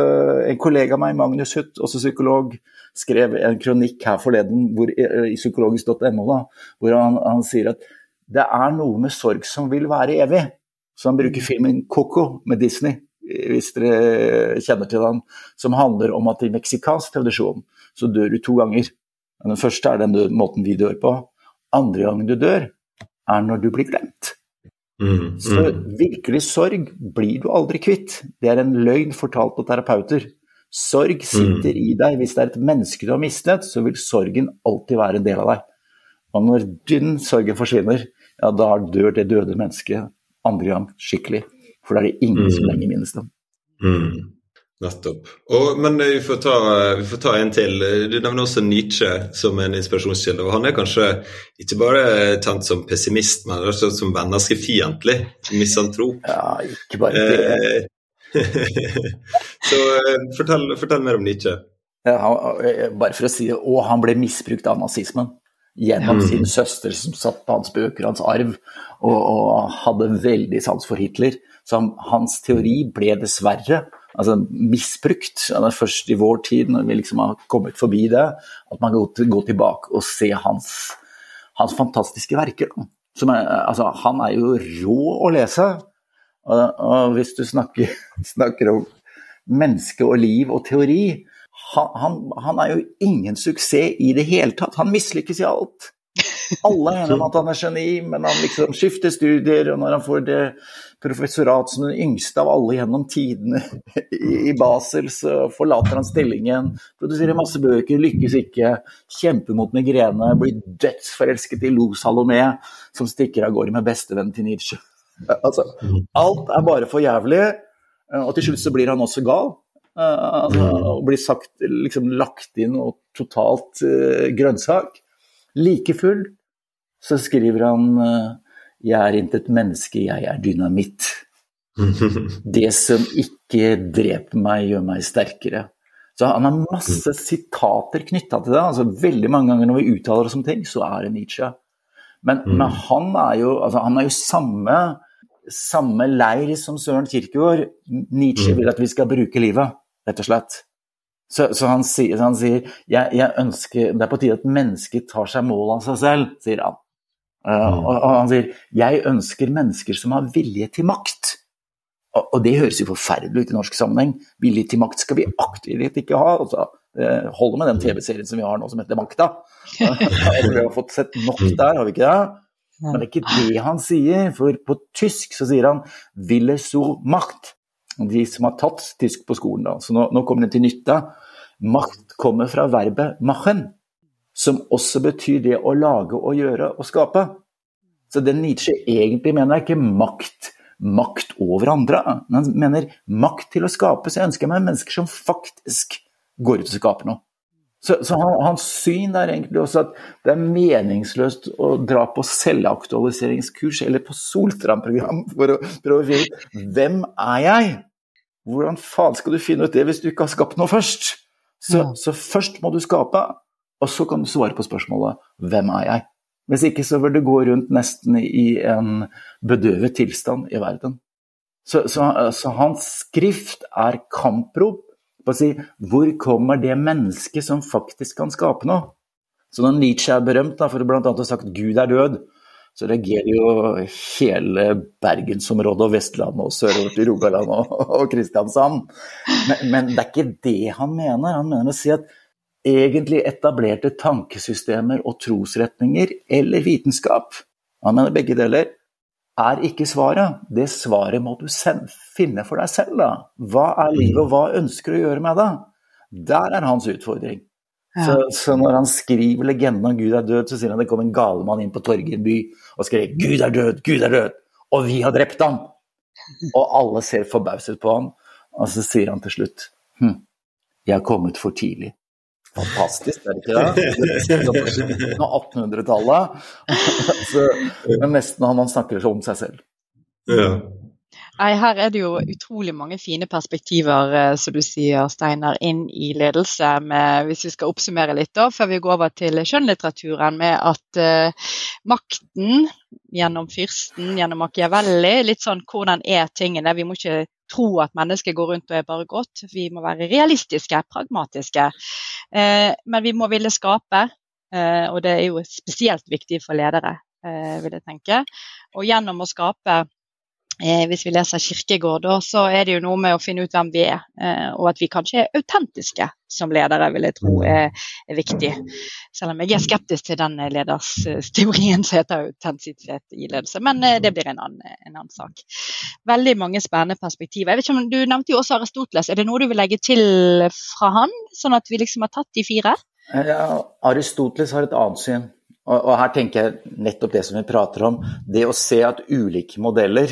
[0.50, 2.58] En kollega av meg, Magnus Huth, også psykolog,
[2.94, 7.88] skrev en kronikk her forleden hvor, i psykologisk.no hvor han, han, sier at
[8.34, 10.44] det er noe med sorg som vil være evig.
[10.94, 15.24] Så han bruker filmen Coco med Disney, hvis dere kjenner til den,
[15.58, 17.64] som handler om at i meksikansk tradisjon
[17.98, 18.90] så dør du to ganger.
[19.44, 21.12] Den første er den måten vi dør på.
[21.74, 22.70] Andre gangen du dør,
[23.30, 24.34] er når du blir glemt.
[25.02, 28.22] Mm, Så mm, virkelig sorg blir du aldri kvitt.
[28.42, 30.30] Det er en løgn fortalt av terapeuter.
[30.74, 32.18] Sorg sitter i deg.
[32.22, 35.42] Hvis det er et menneske du har mistet, så vil sorgen alltid være en del
[35.44, 35.66] av deg.
[36.34, 38.06] Og når din sorgen forsvinner,
[38.42, 40.08] ja, da dør det døde mennesket
[40.46, 41.44] andre gang skikkelig.
[41.86, 42.70] For da er det ingen som Mm.
[42.72, 43.30] lenger minnes dem.
[44.82, 45.28] Nettopp.
[45.54, 46.54] Og, men vi får, ta,
[47.00, 47.78] vi får ta en til.
[48.12, 50.44] Du nevner også Nietzsche som en inspirasjonskilde.
[50.44, 51.06] og Han er kanskje
[51.62, 52.02] ikke bare
[52.44, 55.20] tent som pessimist, men også som menneskefiendtlig.
[55.56, 56.20] Misantrop.
[56.28, 57.54] Ja, ikke bare det.
[57.54, 57.90] Eh,
[59.70, 61.54] Så eh, fortell, fortell mer om Nietzsche.
[62.04, 65.30] Ja, han- eh, bare for å si det, og han ble misbrukt av nazismen.
[65.80, 66.28] Gjennom Mm.
[66.28, 68.58] sin søster som satt på hans bøker, hans arv,
[69.02, 71.32] og, og hadde veldig sans for Hitler.
[71.66, 73.86] Så han, hans teori ble dessverre
[74.18, 75.48] altså, misbrukt.
[75.50, 78.94] Det er først i vår tid, når vi liksom har kommet forbi det, at man
[78.94, 80.70] kan gå, tilbake og se hans,
[81.60, 82.74] hans fantastiske verker.
[82.78, 83.34] Er,
[83.68, 85.68] altså, han er jo rå å lese.
[86.44, 87.92] Og, og hvis du snakker,
[88.36, 88.84] snakker om
[89.50, 91.26] menneske og liv og teori
[91.74, 94.78] han, han, han er jo ingen suksess i det hele tatt.
[94.80, 95.92] Han mislykkes i alt.
[96.68, 99.96] Alle er enige om at han er geni, men han liksom skifter studier, og når
[99.98, 100.42] han får det
[101.04, 103.62] professorat som den yngste av alle gjennom tidene
[104.14, 108.76] i, Basel, så forlater han stillingen, produserer masse bøker, lykkes ikke,
[109.20, 112.42] kjemper mot migrene, blir dødsforelsket i Lo Salomé,
[112.96, 114.80] som stikker av gårde med bestevennen til Nietzsche.
[115.46, 115.62] Altså,
[116.18, 117.44] alt er bare for jævlig,
[118.18, 119.54] og til slutt så blir han også gal.
[119.94, 120.58] Eh,
[120.90, 124.98] og blir sagt, liksom lagt inn og totalt eh, grønnsak.
[125.60, 126.24] Like full
[127.04, 128.32] så skriver han eh,
[128.84, 131.10] 'Jeg er intet menneske, jeg er dynamitt'.
[132.46, 135.70] Det som ikke dreper meg, gjør meg sterkere.
[136.20, 138.62] Så han har masse sitater knytta til det.
[138.62, 141.54] altså Veldig mange ganger når vi uttaler oss om ting, så er det Nietzsche.
[142.24, 142.58] Men, Mm.
[142.58, 144.78] men han er jo altså han er jo samme,
[145.50, 147.66] samme leir som Søren Kirkegaard.
[148.12, 148.58] Nietzsche Mm.
[148.60, 149.74] vil at vi skal bruke livet,
[150.08, 150.62] rett og slett.
[151.32, 154.46] Så, så han sier, så han sier jeg, jeg ønsker, Det er på tide at
[154.46, 156.76] mennesket tar seg mål av seg selv, sier han.
[157.44, 157.80] Uh, Mm.
[157.84, 161.34] og, og han sier jeg ønsker mennesker som har vilje til makt.
[162.16, 164.14] Og, og det høres jo forferdelig ut i norsk sammenheng.
[164.40, 166.38] Vilje til makt skal vi aktivt ikke ha.
[166.44, 169.28] Altså, det holder med den TV-serien som vi har nå som heter Makta.
[169.80, 172.40] vi har fått sett nok der, har vi ikke det?
[172.84, 175.84] Men det er ikke det han sier, for på tysk så sier han
[176.16, 177.54] 'ville so macht'.
[177.98, 179.78] De som har tatt tysk på skolen, da.
[179.80, 181.00] Så nå, nå kommer det til nytte.
[181.62, 183.74] Makt kommer fra verbet 'machen',
[184.34, 187.28] som også betyr det å lage og gjøre og skape.
[188.14, 193.54] Så det Nietzsche egentlig mener, er ikke makt, makt over andre, men han mener makt
[193.56, 194.10] til å skape.
[194.10, 196.00] Så jeg ønsker meg mennesker som faktisk
[196.44, 197.24] går ut og skaper noe.
[197.84, 202.24] Så, så han, hans syn er egentlig også at det er meningsløst å dra på
[202.24, 207.74] selvaktualiseringskurs eller på Solstrand-program for å prøve å finne ut hvem er jeg?
[208.48, 211.12] Hvordan faen skal du finne ut det hvis du ikke har skapt noe først?
[211.64, 213.20] Så, så først må du skape,
[213.84, 216.06] og så kan du svare på spørsmålet hvem er jeg?
[216.52, 219.06] Hvis ikke så vil du gå rundt nesten i en
[219.46, 220.98] bedøvet tilstand i verden.
[221.64, 224.82] Så, så, så hans skrift er kamprop
[225.24, 228.92] på å si hvor kommer det mennesket som faktisk kan skape noe?
[229.54, 231.00] Så når Nietzsche er berømt da, for bl.a.
[231.00, 232.18] å ha sagt 'Gud er død',
[232.74, 233.50] så reagerer jo
[233.86, 234.64] hele
[235.04, 238.88] bergensområdet og Vestlandet og sørover til Rogaland og, og Kristiansand.
[239.48, 241.38] Men, men det er ikke det han mener.
[241.38, 242.10] Han mener å si at
[242.64, 247.36] egentlig etablerte tankesystemer og trosretninger eller vitenskap,
[247.84, 248.72] han mener begge deler,
[249.40, 250.44] er ikke svaret.
[250.54, 251.48] Det svaret må du
[252.16, 252.98] finne for deg selv.
[253.00, 253.10] da.
[253.38, 255.50] Hva er livet, og hva ønsker du å gjøre med det?
[256.30, 257.42] Der er hans utfordring.
[257.94, 261.04] Så, så når han skriver legenden om Gud er død, så sier han det kom
[261.04, 262.38] en galemann inn på torget i en by
[262.80, 264.40] og skrev 'Gud er død, Gud er død',
[264.74, 265.60] og vi har drept ham!
[266.58, 268.12] Og alle ser forbauset på ham,
[268.54, 269.68] og så sier han til slutt
[270.00, 270.16] hm,
[270.86, 271.94] 'Jeg har kommet for tidlig'.
[272.54, 275.16] Fantastisk, er det ikke det?
[275.18, 276.44] På 1800-tallet.
[278.02, 279.64] Men nesten han, han snakker om seg selv.
[280.30, 280.50] Ja.
[281.44, 285.82] Nei, her er det jo utrolig mange fine perspektiver, eh, som du sier, Steinar, inn
[285.92, 286.70] i ledelse.
[286.80, 291.00] Med, hvis vi skal oppsummere litt da, før vi går over til skjønnlitteraturen, med at
[291.04, 291.50] uh,
[291.92, 292.70] makten
[293.12, 296.72] gjennom fyrsten, gjennom Machiavelli, litt sånn hvordan er tingene.
[296.78, 299.44] Vi må ikke tro at mennesket går rundt og er bare godt.
[299.52, 301.66] Vi må være realistiske, pragmatiske.
[302.32, 304.06] Uh, men vi må ville skape,
[304.56, 308.18] uh, og det er jo spesielt viktig for ledere, vil jeg tenke.
[308.76, 309.78] Og gjennom å skape
[310.62, 313.56] Eh, hvis vi leser Kirkegård, da, så er det jo noe med å finne ut
[313.56, 314.04] hvem vi er.
[314.22, 318.52] Eh, og at vi kanskje er autentiske som ledere, vil jeg tro er, er viktig.
[319.14, 323.62] Selv om jeg er skeptisk til den ledersteorien som heter autentisitet i ledelse.
[323.66, 325.42] Men eh, det blir en annen, en annen, sak.
[326.10, 327.54] Veldig mange spennende perspektiver.
[327.54, 329.10] Jeg vet ikke om Du nevnte jo også Aristoteles.
[329.10, 332.30] Er det noe du vil legge til fra han, sånn at vi liksom har tatt
[332.34, 332.76] de fire?
[333.14, 333.58] Ja,
[333.90, 335.32] Aristoteles har et annet syn.
[335.64, 338.00] Og, og her tenker jeg nettopp det som vi prater om.
[338.28, 340.12] Det å se at ulike modeller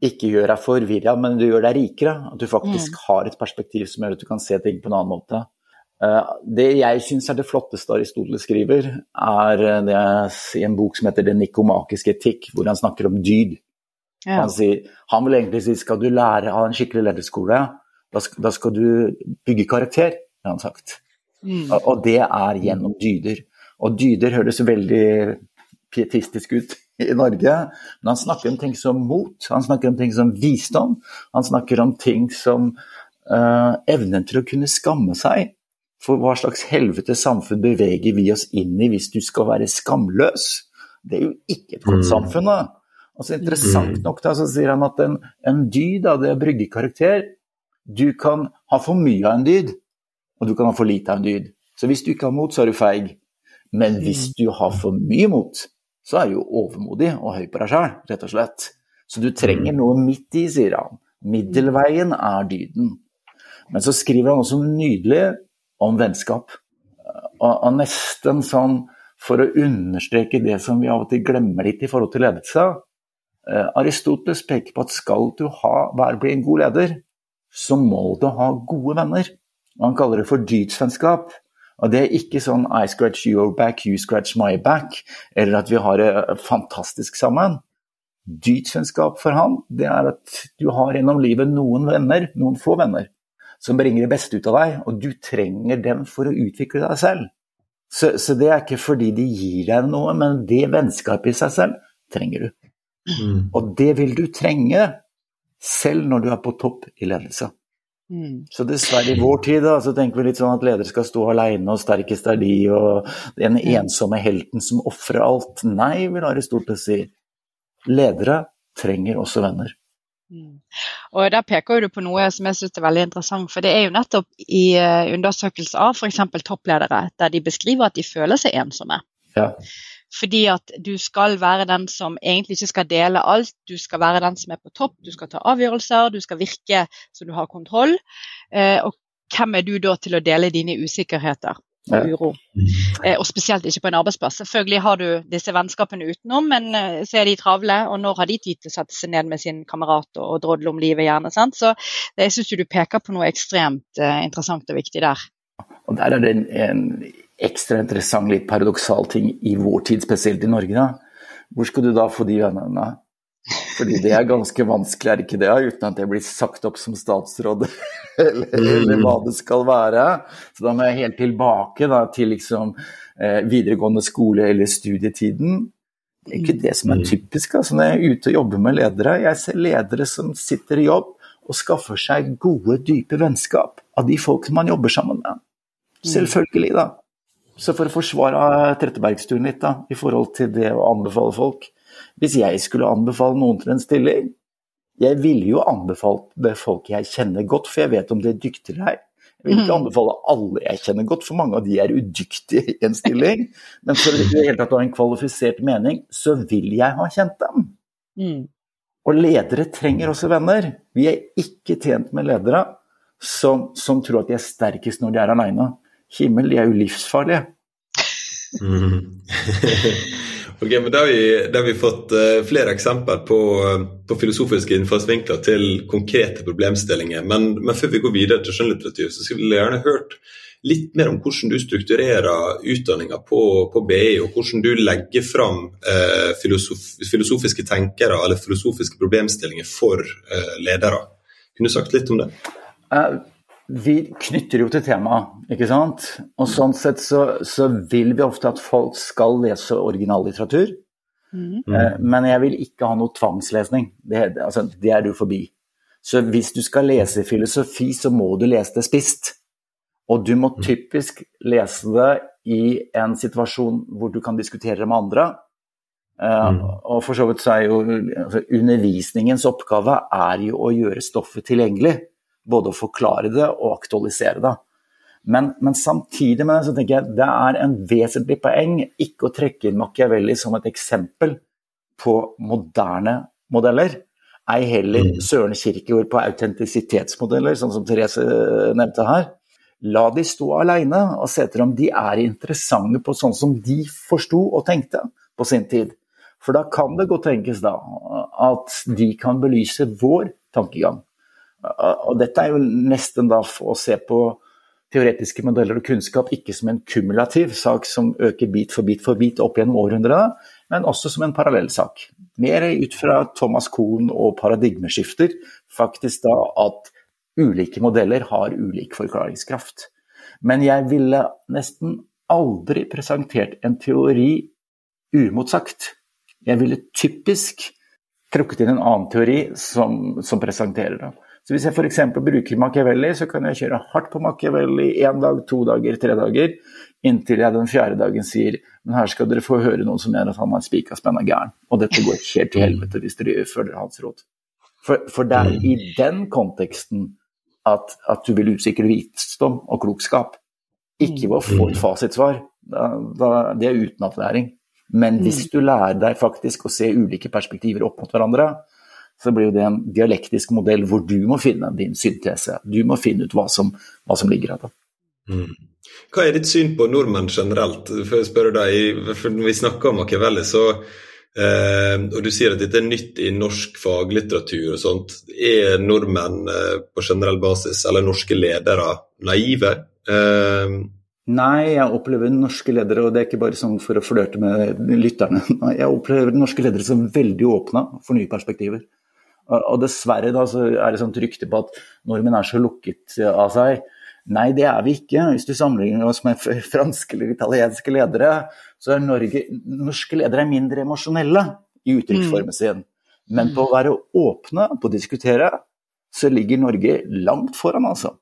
[0.00, 2.14] ikke gjør deg forvirra, men du gjør deg rikere.
[2.32, 3.00] At du faktisk mm.
[3.06, 5.42] har et perspektiv som gjør at du kan se ting på en annen måte.
[6.00, 9.98] Eh, det jeg syns er det flotteste Aristoteles skriver, er eh, det
[10.60, 13.58] i en bok som heter Den nikomakiske etikk, hvor han snakker om dyd.
[14.24, 14.42] Ja.
[14.42, 17.60] Han, sier, han vil egentlig si skal du lære av en skikkelig lederskole,
[18.10, 18.88] da skal, da skal du
[19.46, 20.98] bygge karakter, har han sagt.
[21.44, 21.70] Mm.
[21.78, 23.44] Og det er gjennom dyder.
[23.80, 25.06] Og dyder høres veldig
[25.92, 27.54] pietistisk ut i Norge,
[28.00, 30.98] men han snakker om ting som mot, han snakker om ting som visdom,
[31.36, 32.72] han snakker om ting som
[33.30, 35.54] uh, evnen til å kunne skamme seg.
[36.00, 40.46] For hva slags helvete samfunn beveger vi oss inn i hvis du skal være skamløs?
[41.04, 42.08] Det er jo ikke et godt mm.
[42.08, 42.60] samfunn, da.
[43.20, 44.02] Altså Interessant mm.
[44.06, 47.26] nok da, så sier han at en, en dyd av det å brygge karakter
[47.84, 49.74] Du kan ha for mye av en dyd,
[50.40, 51.50] og du kan ha for lite av en dyd.
[51.76, 53.10] Så hvis du ikke har mot, så er du feig.
[53.72, 54.34] Men hvis mm.
[54.38, 55.62] du har for mye mot,
[56.06, 58.70] så er du jo overmodig og høy på deg sjøl, rett og slett.
[59.10, 61.00] Så du trenger noe midt i, sier han.
[61.26, 62.94] Middelveien er dyden.
[63.70, 65.24] Men så skriver han også nydelig
[65.82, 66.54] om vennskap.
[67.40, 68.82] Og, nesten sånn
[69.20, 72.64] for å understreke det som vi av og til glemmer litt i forhold til ledelse.
[73.50, 76.96] Uh, Aristoteles peker på at skal du ha, være, bli en god leder,
[77.50, 79.30] så må du ha gode venner.
[79.80, 81.32] Han kaller det for dydsvennskap.
[81.80, 85.00] Og det er ikke sånn I scratch your back, you scratch my back,
[85.36, 87.58] eller at vi har det fantastisk sammen.
[88.28, 93.08] Dydsvennskap for han, det er at du har gjennom livet noen venner, noen få venner,
[93.60, 97.00] som bringer det beste ut av deg, og du trenger dem for å utvikle deg
[97.00, 97.28] selv.
[97.90, 101.54] Så, så det er ikke fordi de gir deg noe, men det vennskapet i seg
[101.56, 101.80] selv
[102.12, 102.50] trenger du.
[103.10, 103.38] Mm.
[103.56, 104.84] Og det vil du trenge
[105.60, 107.50] selv når du er på topp i ledelse.
[108.10, 108.46] Mm.
[108.50, 111.28] Så dessverre i vår tid da, så tenker vi litt sånn at ledere skal stå
[111.30, 115.62] alene og sterkest er de, og den ensomme helten som ofrer alt.
[115.66, 117.04] Nei, vil Aristoteles si.
[117.88, 118.42] Ledere
[118.78, 119.70] trenger også venner.
[120.30, 120.58] Mm.
[121.12, 123.50] Og Der peker du på noe som jeg synes er veldig interessant.
[123.50, 126.20] for Det er jo nettopp i eh, undersøkelser av f.eks.
[126.46, 129.00] toppledere, der de beskriver at de føler seg ensomme.
[129.36, 129.52] Ja.
[130.18, 133.54] Fordi at du skal være den som egentlig ikke skal dele alt.
[133.68, 136.86] Du skal være den som er på topp, du skal ta avgjørelser, du skal virke
[137.14, 137.96] så du har kontroll.
[138.52, 138.96] Eh, og
[139.30, 142.32] hvem er du da til å dele dine usikkerheter og uro?
[143.04, 144.42] Eh, og spesielt ikke på en arbeidsplass.
[144.42, 148.32] Selvfølgelig har du disse vennskapene utenom, men eh, så er de travle, og når har
[148.32, 151.30] de tid til å sette seg ned med sin kamerat og, drodle om livet, gjerne.
[151.30, 151.58] Sant?
[151.58, 151.76] Så
[152.18, 155.28] jeg syns du peker på noe ekstremt interessant og viktig der.
[155.86, 156.82] Og der er det en, en
[157.40, 160.74] ekstra interessant, litt paradoksal ting i vår tid, spesielt i Norge.
[160.76, 161.46] Da.
[161.56, 162.90] Hvor skal du da få de vennene?
[163.78, 165.50] Fordi det er ganske vanskelig, er ikke det?
[165.72, 167.64] Uten at jeg blir sagt opp som statsråd,
[168.26, 170.06] eller, eller, hva det skal være.
[170.54, 172.74] Så da må jeg helt tilbake da, til liksom,
[173.16, 175.64] eh, videregående skole eller studietiden.
[176.28, 177.56] Det er ikke det som er typisk.
[177.56, 180.90] Altså, når jeg er ute og jobber med ledere, jeg ser ledere som sitter i
[180.90, 181.14] jobb
[181.50, 185.40] og skaffer seg gode, dype vennskap av de folk man jobber sammen med.
[186.06, 186.90] Selvfølgelig, da.
[187.60, 191.68] Så for å forsvare Trettebergstuen litt da, i forhold til det å anbefale folk
[192.22, 194.30] Hvis jeg skulle anbefale noen til en stilling
[195.02, 198.40] Jeg ville jo anbefalt det folk jeg kjenner godt, for jeg vet om de er
[198.40, 198.98] dyktige her.
[199.40, 199.78] Jeg vil ikke mm.
[199.78, 203.46] anbefale alle jeg kjenner godt, for mange av de er udyktige i en stilling.
[203.88, 207.06] Men for i det hele tatt å ha en kvalifisert mening, så vil jeg ha
[207.16, 207.64] kjent dem.
[208.20, 208.42] Mm.
[209.08, 210.68] Og ledere trenger også venner.
[210.92, 212.66] Vi er ikke tjent med ledere
[213.16, 215.70] som, som tror at de er sterkest når de er aleine
[216.18, 217.44] himmel, de er jo livsfarlige.
[218.60, 218.98] Mm.
[220.60, 224.18] ok, men Da har vi, da har vi fått uh, flere eksempler på, uh, på,
[224.18, 227.22] filosofiske innfallsvinkler til konkrete problemstillinger.
[227.22, 230.18] Men, men, før vi går videre til skjønnlitteratur, så skulle jeg gjerne hørt
[230.66, 235.62] litt mer om hvordan du strukturerer utdanninga på, på, BI, og hvordan du legger fram
[235.88, 240.04] eh, filosof, filosofiske tenkere eller filosofiske problemstillinger for
[240.60, 240.98] ledere.
[241.56, 242.28] Kunne du sagt litt om det?
[243.70, 246.06] Vi knytter jo til temaet, ikke sant.
[246.40, 250.72] Og sånn sett så, så, vil vi ofte at folk skal lese originallitteratur.
[251.30, 251.62] Mm.
[251.62, 253.92] Eh, men jeg vil ikke ha noe tvangslesning.
[254.02, 255.44] Det, altså, det er du forbi.
[256.02, 259.34] Så hvis du skal lese filosofi, så må du lese det spist.
[260.10, 260.62] Og du må mm.
[260.66, 262.10] typisk lese det
[262.50, 262.62] i
[262.96, 265.28] en situasjon hvor du kan diskutere det med andre.
[266.20, 266.62] Uh, mm.
[266.92, 271.46] Og for så vidt så er jo altså, undervisningens oppgave er jo å gjøre stoffet
[271.48, 271.94] tilgjengelig.
[272.50, 274.56] Både å forklare det og aktualisere det.
[275.30, 279.34] Men, men, samtidig med det så tenker jeg det er en vesentlig poeng ikke å
[279.36, 281.36] trekke inn Machiavelli som et eksempel
[282.00, 283.18] på moderne
[283.52, 283.98] modeller.
[284.50, 285.20] Ei heller mm.
[285.22, 288.24] Søren Kirkegaard på autentisitetsmodeller, sånn som Therese
[288.74, 289.28] nevnte her.
[289.92, 293.82] La de stå alene og se etter om de er interessante på sånn som de
[293.88, 295.04] forsto og tenkte
[295.36, 295.94] på sin tid.
[296.40, 297.76] For da kan det godt tenkes da
[298.40, 301.02] at de kan belyse vår tankegang.
[301.62, 304.20] Og dette er jo nesten da å se på
[304.90, 309.18] teoretiske modeller og kunnskap ikke som en kumulativ sak som øker bit for bit for
[309.20, 310.32] bit opp gjennom århundrene,
[310.72, 312.08] men også som en parallellsak.
[312.42, 315.36] Mer ut fra Thomas Kohn og paradigmeskifter,
[315.70, 316.90] faktisk da at
[317.40, 319.88] ulike modeller har ulik forklaringskraft.
[320.42, 324.32] Men jeg ville nesten aldri presentert en teori
[325.14, 325.94] uimotsagt.
[326.46, 327.68] Jeg ville typisk
[328.32, 331.10] trukket inn en annen teori som, som presenterer det.
[331.50, 331.96] Så Hvis jeg f.eks.
[332.14, 336.52] bruker Machiavelli, så kan jeg kjøre hardt på Machiavelli én dag, to dager, tre dager,
[337.02, 340.30] inntil jeg den fjerde dagen sier men her skal dere få høre noen som mener
[340.30, 341.50] at han er spika spenna gæren.
[341.74, 344.22] Og dette går helt til helvete hvis dere følger hans råd.
[344.86, 347.10] For, for det er i den konteksten
[347.66, 350.38] at, at du vil utsikre visdom og klokskap.
[351.02, 352.44] Ikke ved å få et fasitsvar.
[352.70, 354.52] Da, da, det er utenatlæring.
[354.94, 358.52] Men hvis du lærer deg faktisk å se ulike perspektiver opp mot hverandre,
[359.22, 362.58] så blir det en dialektisk modell hvor du må finne din syntese.
[362.64, 363.72] Du må finne ut hva som,
[364.08, 364.72] hva som ligger her.
[365.30, 365.50] Mm.
[366.10, 367.90] Hva er ditt syn på nordmenn generelt?
[368.00, 372.54] For jeg spør deg, for Når vi snakker om Machiavelli, så eh, og du sier
[372.54, 375.18] at dette er nytt i norsk faglitteratur og sånt.
[375.30, 378.88] Er nordmenn eh, på generell basis, eller norske ledere,
[379.28, 379.74] naive?
[380.08, 380.80] Eh,
[381.30, 384.80] Nei, jeg opplever norske ledere, og det er ikke bare sånn for å flørte med
[384.98, 385.42] lytterne.
[385.76, 388.80] Jeg opplever norske ledere som veldig åpne for nye perspektiver.
[389.50, 393.50] Og dessverre da, så er det sånt rykte på at nordmenn er så lukket av
[393.54, 393.82] seg.
[394.30, 395.24] Nei, det er vi ikke.
[395.34, 396.38] Hvis du sammenligner oss med
[396.72, 398.30] franske eller italienske ledere,
[398.78, 401.44] så er Norge, norske ledere mindre emosjonelle
[401.88, 402.56] i uttrykksformen mm.
[402.56, 402.84] sin.
[403.30, 405.50] Men på å være åpne, på å diskutere,
[406.14, 408.16] så ligger Norge langt foran, altså.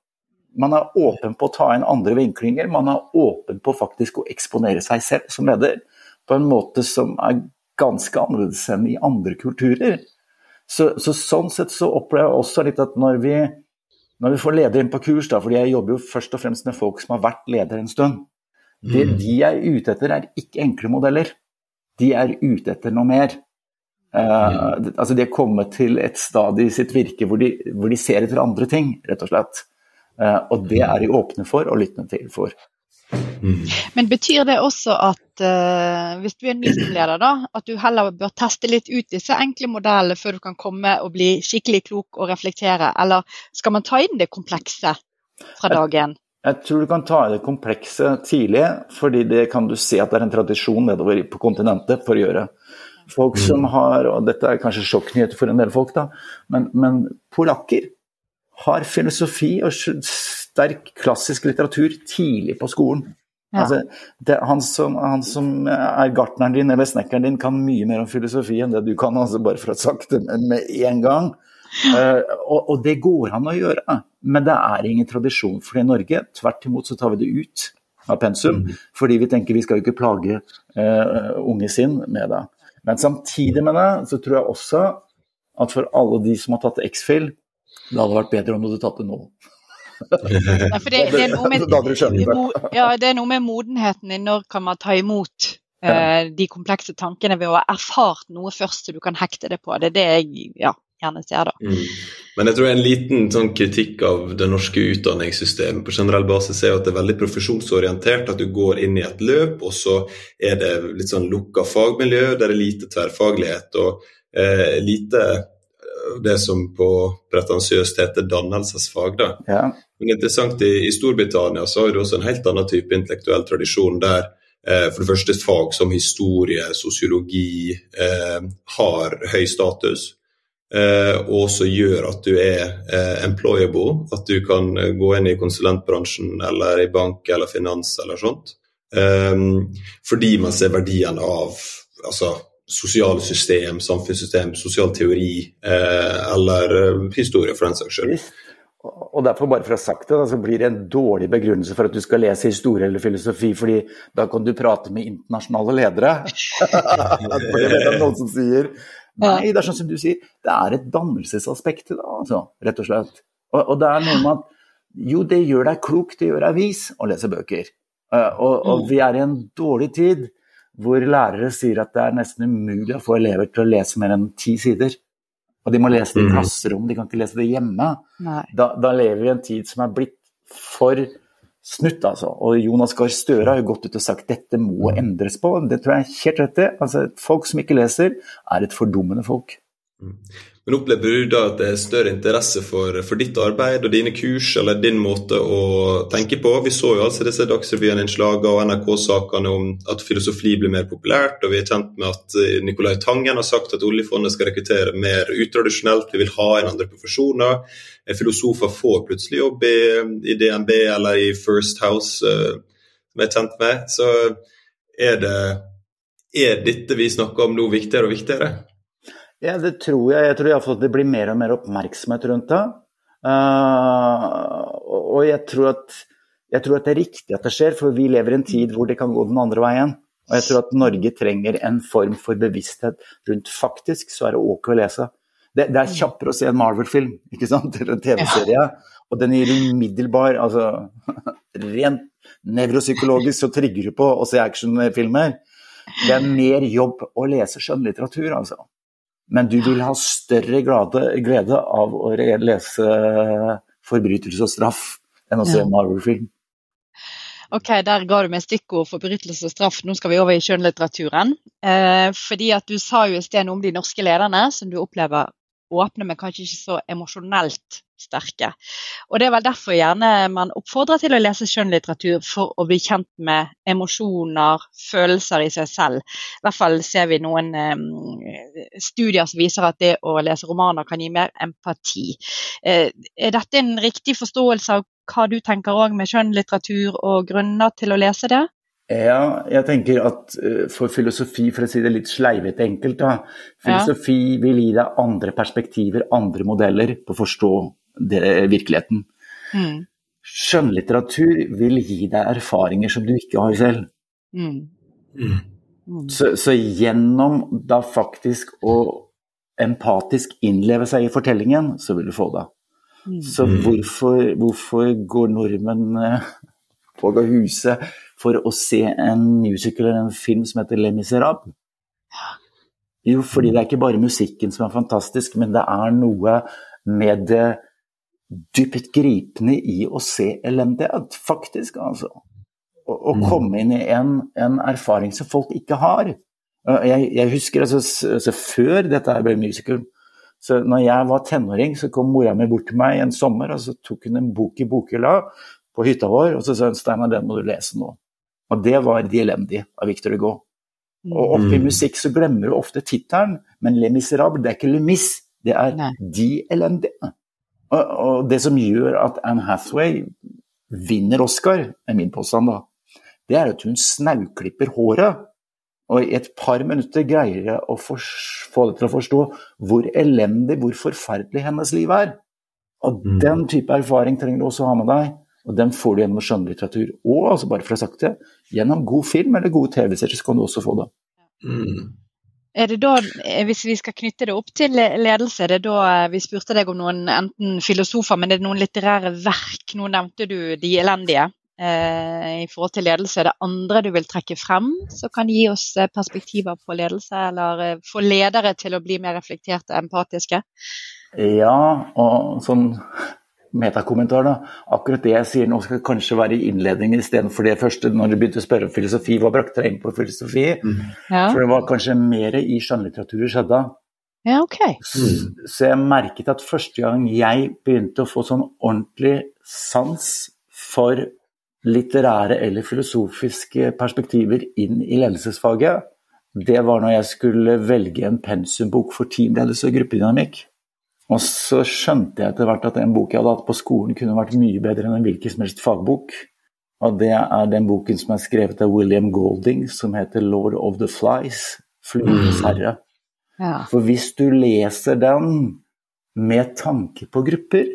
[0.58, 4.26] Man er åpen på å ta inn andre vinklinger, man er åpen på faktisk å
[4.32, 5.78] eksponere seg selv som leder
[6.28, 7.42] på en måte som er
[7.78, 10.00] ganske annerledes enn i andre kulturer.
[10.68, 13.34] Så, så, sånn sett så opplever jeg også litt at når vi,
[14.20, 16.68] når vi får ledere inn på kurs, da, fordi jeg jobber jo først og fremst
[16.68, 18.26] med folk som har vært ledere en stund
[18.84, 19.14] Det mm.
[19.18, 21.32] de er ute etter, er ikke enkle modeller.
[21.98, 23.32] De er ute etter noe mer.
[24.14, 24.92] Uh, mm.
[24.94, 28.24] altså De er kommet til et stadium i sitt virke hvor de, hvor de ser
[28.24, 29.64] etter andre ting, rett og slett.
[30.20, 32.54] Uh, og det er de åpne for og lyttende til for.
[33.42, 33.64] Mm.
[33.94, 37.76] Men betyr det også at uh, hvis du er en ny leder, da, at du
[37.80, 41.84] heller bør teste litt ut disse enkle modellene før du kan komme og bli skikkelig
[41.88, 43.24] klok og reflektere, eller
[43.56, 44.94] skal man ta inn det komplekse
[45.38, 46.16] fra dag én?
[46.18, 48.66] Jeg, jeg tror du kan ta inn det komplekse tidlig,
[48.98, 52.26] fordi det kan du se at det er en tradisjon nedover på kontinentet for å
[52.26, 52.48] gjøre.
[53.08, 53.70] Folk som mm.
[53.72, 56.10] har, og dette er kanskje sjokknyheter for en del folk, da,
[56.52, 57.88] men, men polakker
[58.64, 63.04] har filosofi og sterk klassisk litteratur tidlig på skolen.
[63.54, 63.62] Ja.
[63.62, 63.80] Altså,
[64.18, 68.10] det, han, som, han, som, er gartneren din eller snekkeren din, kan mye mer om
[68.10, 71.30] filosofi enn det du kan, altså bare for å ha sagt det med en gang.
[71.92, 75.84] Uh, og, og, det går an å gjøre, men det er ingen tradisjon for det
[75.84, 76.22] i Norge.
[76.36, 77.66] Tvert imot så tar vi det ut
[78.08, 78.78] av pensum, mm.
[78.96, 82.44] fordi vi tenker vi skal jo ikke plage uh, unge sinn med det.
[82.88, 84.86] Men samtidig med det så tror jeg også
[85.58, 87.32] at for alle de som har tatt X-Fill,
[87.90, 89.20] det hadde vært bedre om du hadde tatt det nå.
[89.98, 91.64] ja, det, det, er med,
[92.78, 95.48] ja, det, er noe med, modenheten i når kan man ta imot
[95.84, 99.58] uh, de komplekse tankene ved å ha erfart noe først så du kan hekte det
[99.64, 99.74] på.
[99.82, 101.54] Det er det jeg ja, gjerne ser, da.
[101.62, 101.82] Mm.
[102.38, 106.76] Men jeg tror en liten sånn kritikk av det norske utdanningssystemet på generell basis er
[106.76, 108.30] at det er veldig profesjonsorientert.
[108.30, 110.00] At du går inn i et løp, og så
[110.38, 115.24] er det litt sånn lukka fagmiljø der det er lite tverrfaglighet og eh, lite
[116.24, 116.90] det som på
[117.32, 119.16] pretensiøst heter dannelsesfag.
[119.18, 119.28] Da.
[119.46, 119.62] Ja.
[120.00, 123.98] Men interessant, i, i, Storbritannia så har du også en helt annen type intellektuell tradisjon
[124.02, 124.28] der
[124.66, 128.38] eh, for det første fag som historie, sosiologi eh,
[128.78, 130.12] har høy status.
[130.74, 135.38] Eh, og også gjør at du er eh, employable, at du kan gå inn i
[135.40, 138.52] konsulentbransjen eller i bank eller finans eller sånt.
[138.92, 139.34] Eh,
[140.08, 141.56] fordi man ser verdiene av
[142.04, 142.34] altså,
[142.68, 145.32] sosiale system, samfunnssystem, sosial teori
[145.64, 148.28] eh, eller eh, historie, for den saks skyld.
[148.88, 151.88] og derfor, bare for å ha sagt det, så blir det en dårlig begrunnelse for
[151.88, 153.80] at du skal lese historie eller filosofi, fordi
[154.16, 156.12] da kan du prate med internasjonale ledere.
[156.60, 158.72] for det er noen som sier
[159.18, 162.78] Nei, det er sånn som du sier, det er et dannelsesaspekt til det, altså, rett
[162.78, 163.16] og slett.
[163.50, 164.44] Og, og, det er noe med at
[165.10, 167.72] jo, det gjør deg klok, det gjør deg vis å lese bøker.
[168.14, 170.28] Uh, og, og, vi er i en dårlig tid
[170.78, 174.14] hvor lærere sier at det er nesten umulig å få elever til å lese mer
[174.14, 174.94] enn ti sider.
[175.66, 176.34] Og de må lese det i mm.
[176.36, 177.88] klasserom, de kan ikke lese det hjemme.
[178.56, 180.16] Da, da, lever vi i en tid som er blitt
[180.48, 181.00] for
[181.68, 182.30] snutt, altså.
[182.46, 185.50] Og Jonas Gahr Støre har jo gått ut og sagt dette må endres på.
[185.68, 186.68] Det tror jeg er helt rett i.
[186.86, 188.16] Altså, folk som ikke leser,
[188.54, 189.58] er et fordummende folk.
[190.02, 190.14] Mm.
[190.68, 194.10] Men opplever du da at det er større interesse for, for, ditt arbeid og dine
[194.12, 195.60] kurs eller din måte å
[196.12, 196.52] tenke på?
[196.66, 201.54] Vi så jo altså disse Dagsrevyen-innslagene og NRK-sakene om at filosofi blir mer populært, og
[201.54, 205.32] vi er kjent med at eh, Nicolai Tangen har sagt at oljefondet skal rekruttere mer
[205.32, 207.64] utradisjonelt, vi vil ha inn andre profesjoner.
[208.04, 209.76] Eh, filosofer får plutselig jobb i,
[210.34, 212.60] i DNB eller i First House, uh,
[213.08, 213.88] som jeg er kjent med.
[213.96, 214.12] Så
[215.00, 215.36] er det
[216.36, 218.67] er dette vi snakker om nå viktigere og viktigere?
[219.44, 220.26] Ja, det tror jeg.
[220.30, 222.62] Jeg tror iallfall at det blir mer og mer oppmerksomhet rundt det.
[223.26, 224.66] Uh,
[225.18, 225.96] og jeg tror, at,
[226.54, 228.74] jeg tror, at, det er riktig at det skjer, for vi lever i en tid
[228.74, 229.94] hvor det kan gå den andre veien.
[230.28, 232.98] Og jeg tror at Norge trenger en form for bevissthet
[233.30, 235.08] rundt faktisk så er det ok å lese.
[235.56, 238.64] Det, det er kjappere å se en Marvel-film ikke sant, eller en TV-serie,
[239.08, 240.90] og den gir umiddelbar altså,
[241.58, 242.04] Rent
[242.44, 245.38] nevropsykologisk så trigger du på å se actionfilmer.
[246.04, 248.60] Det er mer jobb å lese skjønnlitteratur, altså.
[249.28, 252.88] Men du vil ha større glede, glede av å lese
[253.84, 254.98] 'Forbrytelse og straff'
[255.32, 256.28] enn å se en Marvel-film.
[257.48, 259.80] Ok, der ga du meg stikkord 'forbrytelse og straff'.
[259.84, 261.32] Nå skal vi over i skjønnlitteraturen.
[261.64, 264.76] Eh, fordi at Du sa jo i sted noe om de norske lederne som du
[264.76, 265.32] opplever
[265.70, 268.52] åpne, men kanskje ikke så emosjonelt sterke.
[269.10, 272.78] Og Det er vel derfor gjerne man oppfordrer til å lese skjønnlitteratur, for å bli
[272.82, 276.02] kjent med emosjoner, følelser i seg selv.
[276.38, 278.20] I hvert fall ser vi noen um,
[278.78, 282.12] studier som viser at det å lese romaner kan gi mer empati.
[282.62, 287.74] Uh, er dette en riktig forståelse av hva du tenker òg med skjønnlitteratur og grunner
[287.76, 288.44] til å lese det?
[288.88, 293.18] Ja, jeg tenker at uh, for filosofi, for å si det litt sleivete enkelt, da,
[293.60, 294.38] filosofi ja.
[294.46, 297.52] vil gi deg andre perspektiver, andre modeller på å forstå
[298.08, 299.02] det, virkeligheten.
[299.52, 299.76] Mm.
[300.24, 303.84] Skjønnlitteratur vil gi deg erfaringer som du ikke har selv.
[304.32, 304.56] Mm.
[305.18, 305.36] Mm.
[305.84, 306.08] mm.
[306.12, 308.78] Så, så, gjennom da faktisk å
[309.60, 312.48] empatisk innleve seg i fortellingen, så vil du få det.
[313.04, 313.22] Mm.
[313.24, 313.56] Så mm.
[313.68, 316.28] hvorfor, hvorfor går nordmenn uh,
[317.00, 317.84] på huset
[318.18, 321.54] for å se en musical eller en film som heter Le Miserable?
[323.06, 326.40] Jo, fordi det er ikke bare musikken som er fantastisk, men det er noe
[326.88, 327.46] med det
[328.28, 332.10] dypt gripende i å se elendighet, faktisk, altså.
[332.88, 333.24] Å, mm.
[333.28, 336.08] komme inn i en, en, erfaring som folk ikke har.
[336.88, 337.82] Jeg, jeg husker altså,
[338.14, 339.82] altså, før dette ble musical,
[340.40, 343.60] så når jeg var tenåring, så kom mora mi bort til meg en sommer og
[343.60, 345.14] så tok hun en bok i bokhylla
[345.76, 347.92] på hytta vår, og så sa hun Steinar, den må du lese nå.
[348.48, 350.32] Og det var De elendige av Victor Hugo.
[351.08, 354.72] Og oppe i musikk så glemmer du ofte tittelen, men Le Miserable, det er ikke
[354.72, 355.06] Le Mis,
[355.46, 355.92] det er Nei.
[356.00, 357.12] De elendige.
[357.68, 360.02] Og, og, det som gjør at Anne Hathaway
[360.88, 362.62] vinner Oscar, er min påstand, da,
[363.28, 365.24] det er at hun snauklipper håret.
[365.88, 367.96] Og i et par minutter greier jeg å få
[368.68, 369.20] det til å forstå
[369.70, 372.10] hvor elendig, hvor forferdelig hennes liv er.
[372.84, 373.14] Og mm.
[373.22, 375.14] den type erfaring trenger du også ha med deg.
[375.48, 376.90] Og den får du gjennom skjønnlitteratur.
[377.08, 378.12] Og altså bare for å ha sagt det,
[378.52, 380.86] gjennom god film eller gode TV-serier så kan du også få det.
[381.48, 381.88] Mm.
[382.58, 385.78] Er det da, eh, Hvis vi skal knytte det opp til ledelse, er det da
[385.86, 389.76] eh, vi spurte deg om noen enten filosofer, men er det noen litterære verk?
[389.78, 391.28] Nå nevnte du De elendige
[391.60, 393.20] eh, i forhold til ledelse.
[393.20, 397.24] Er det andre du vil trekke frem som kan gi oss eh, perspektiver på ledelse,
[397.30, 400.42] eller få ledere til å bli mer reflekterte og empatiske?
[401.16, 401.58] Ja,
[401.96, 402.74] og sånn
[403.52, 404.24] metakommentar.
[404.24, 404.34] da.
[404.74, 408.16] Akkurat det jeg sier nå skal kanskje være i innledningen istedenfor det første når du
[408.16, 409.18] begynte å spørre om filosofi.
[409.18, 410.46] Hva brakte deg inn på filosofi?
[410.62, 410.80] Mm.
[411.10, 411.26] Ja.
[411.28, 413.60] For det var kanskje mer i skjønnlitteratur det skjedde.
[414.28, 414.58] Ja, ok.
[414.84, 415.06] Så,
[415.46, 420.08] så jeg merket at første gang jeg begynte å få sånn ordentlig sans
[420.52, 421.00] for
[421.68, 425.86] litterære eller filosofiske perspektiver inn i ledelsesfaget,
[426.38, 430.44] det var når jeg skulle velge en pensumbok for teamledelse og gruppedynamikk.
[431.08, 434.16] Og så skjønte jeg etter hvert at en bok jeg hadde hatt på skolen, kunne
[434.18, 436.12] vært mye bedre enn en hvilken som helst fagbok.
[436.84, 440.78] Og det er den boken som er skrevet av William Golding, som heter 'Lord of
[440.78, 441.56] the Flies'.
[441.88, 442.44] Fluenes mm.
[442.44, 442.76] herre.
[443.38, 443.64] Ja.
[443.70, 445.60] For hvis du leser den
[446.18, 447.68] med tanke på grupper,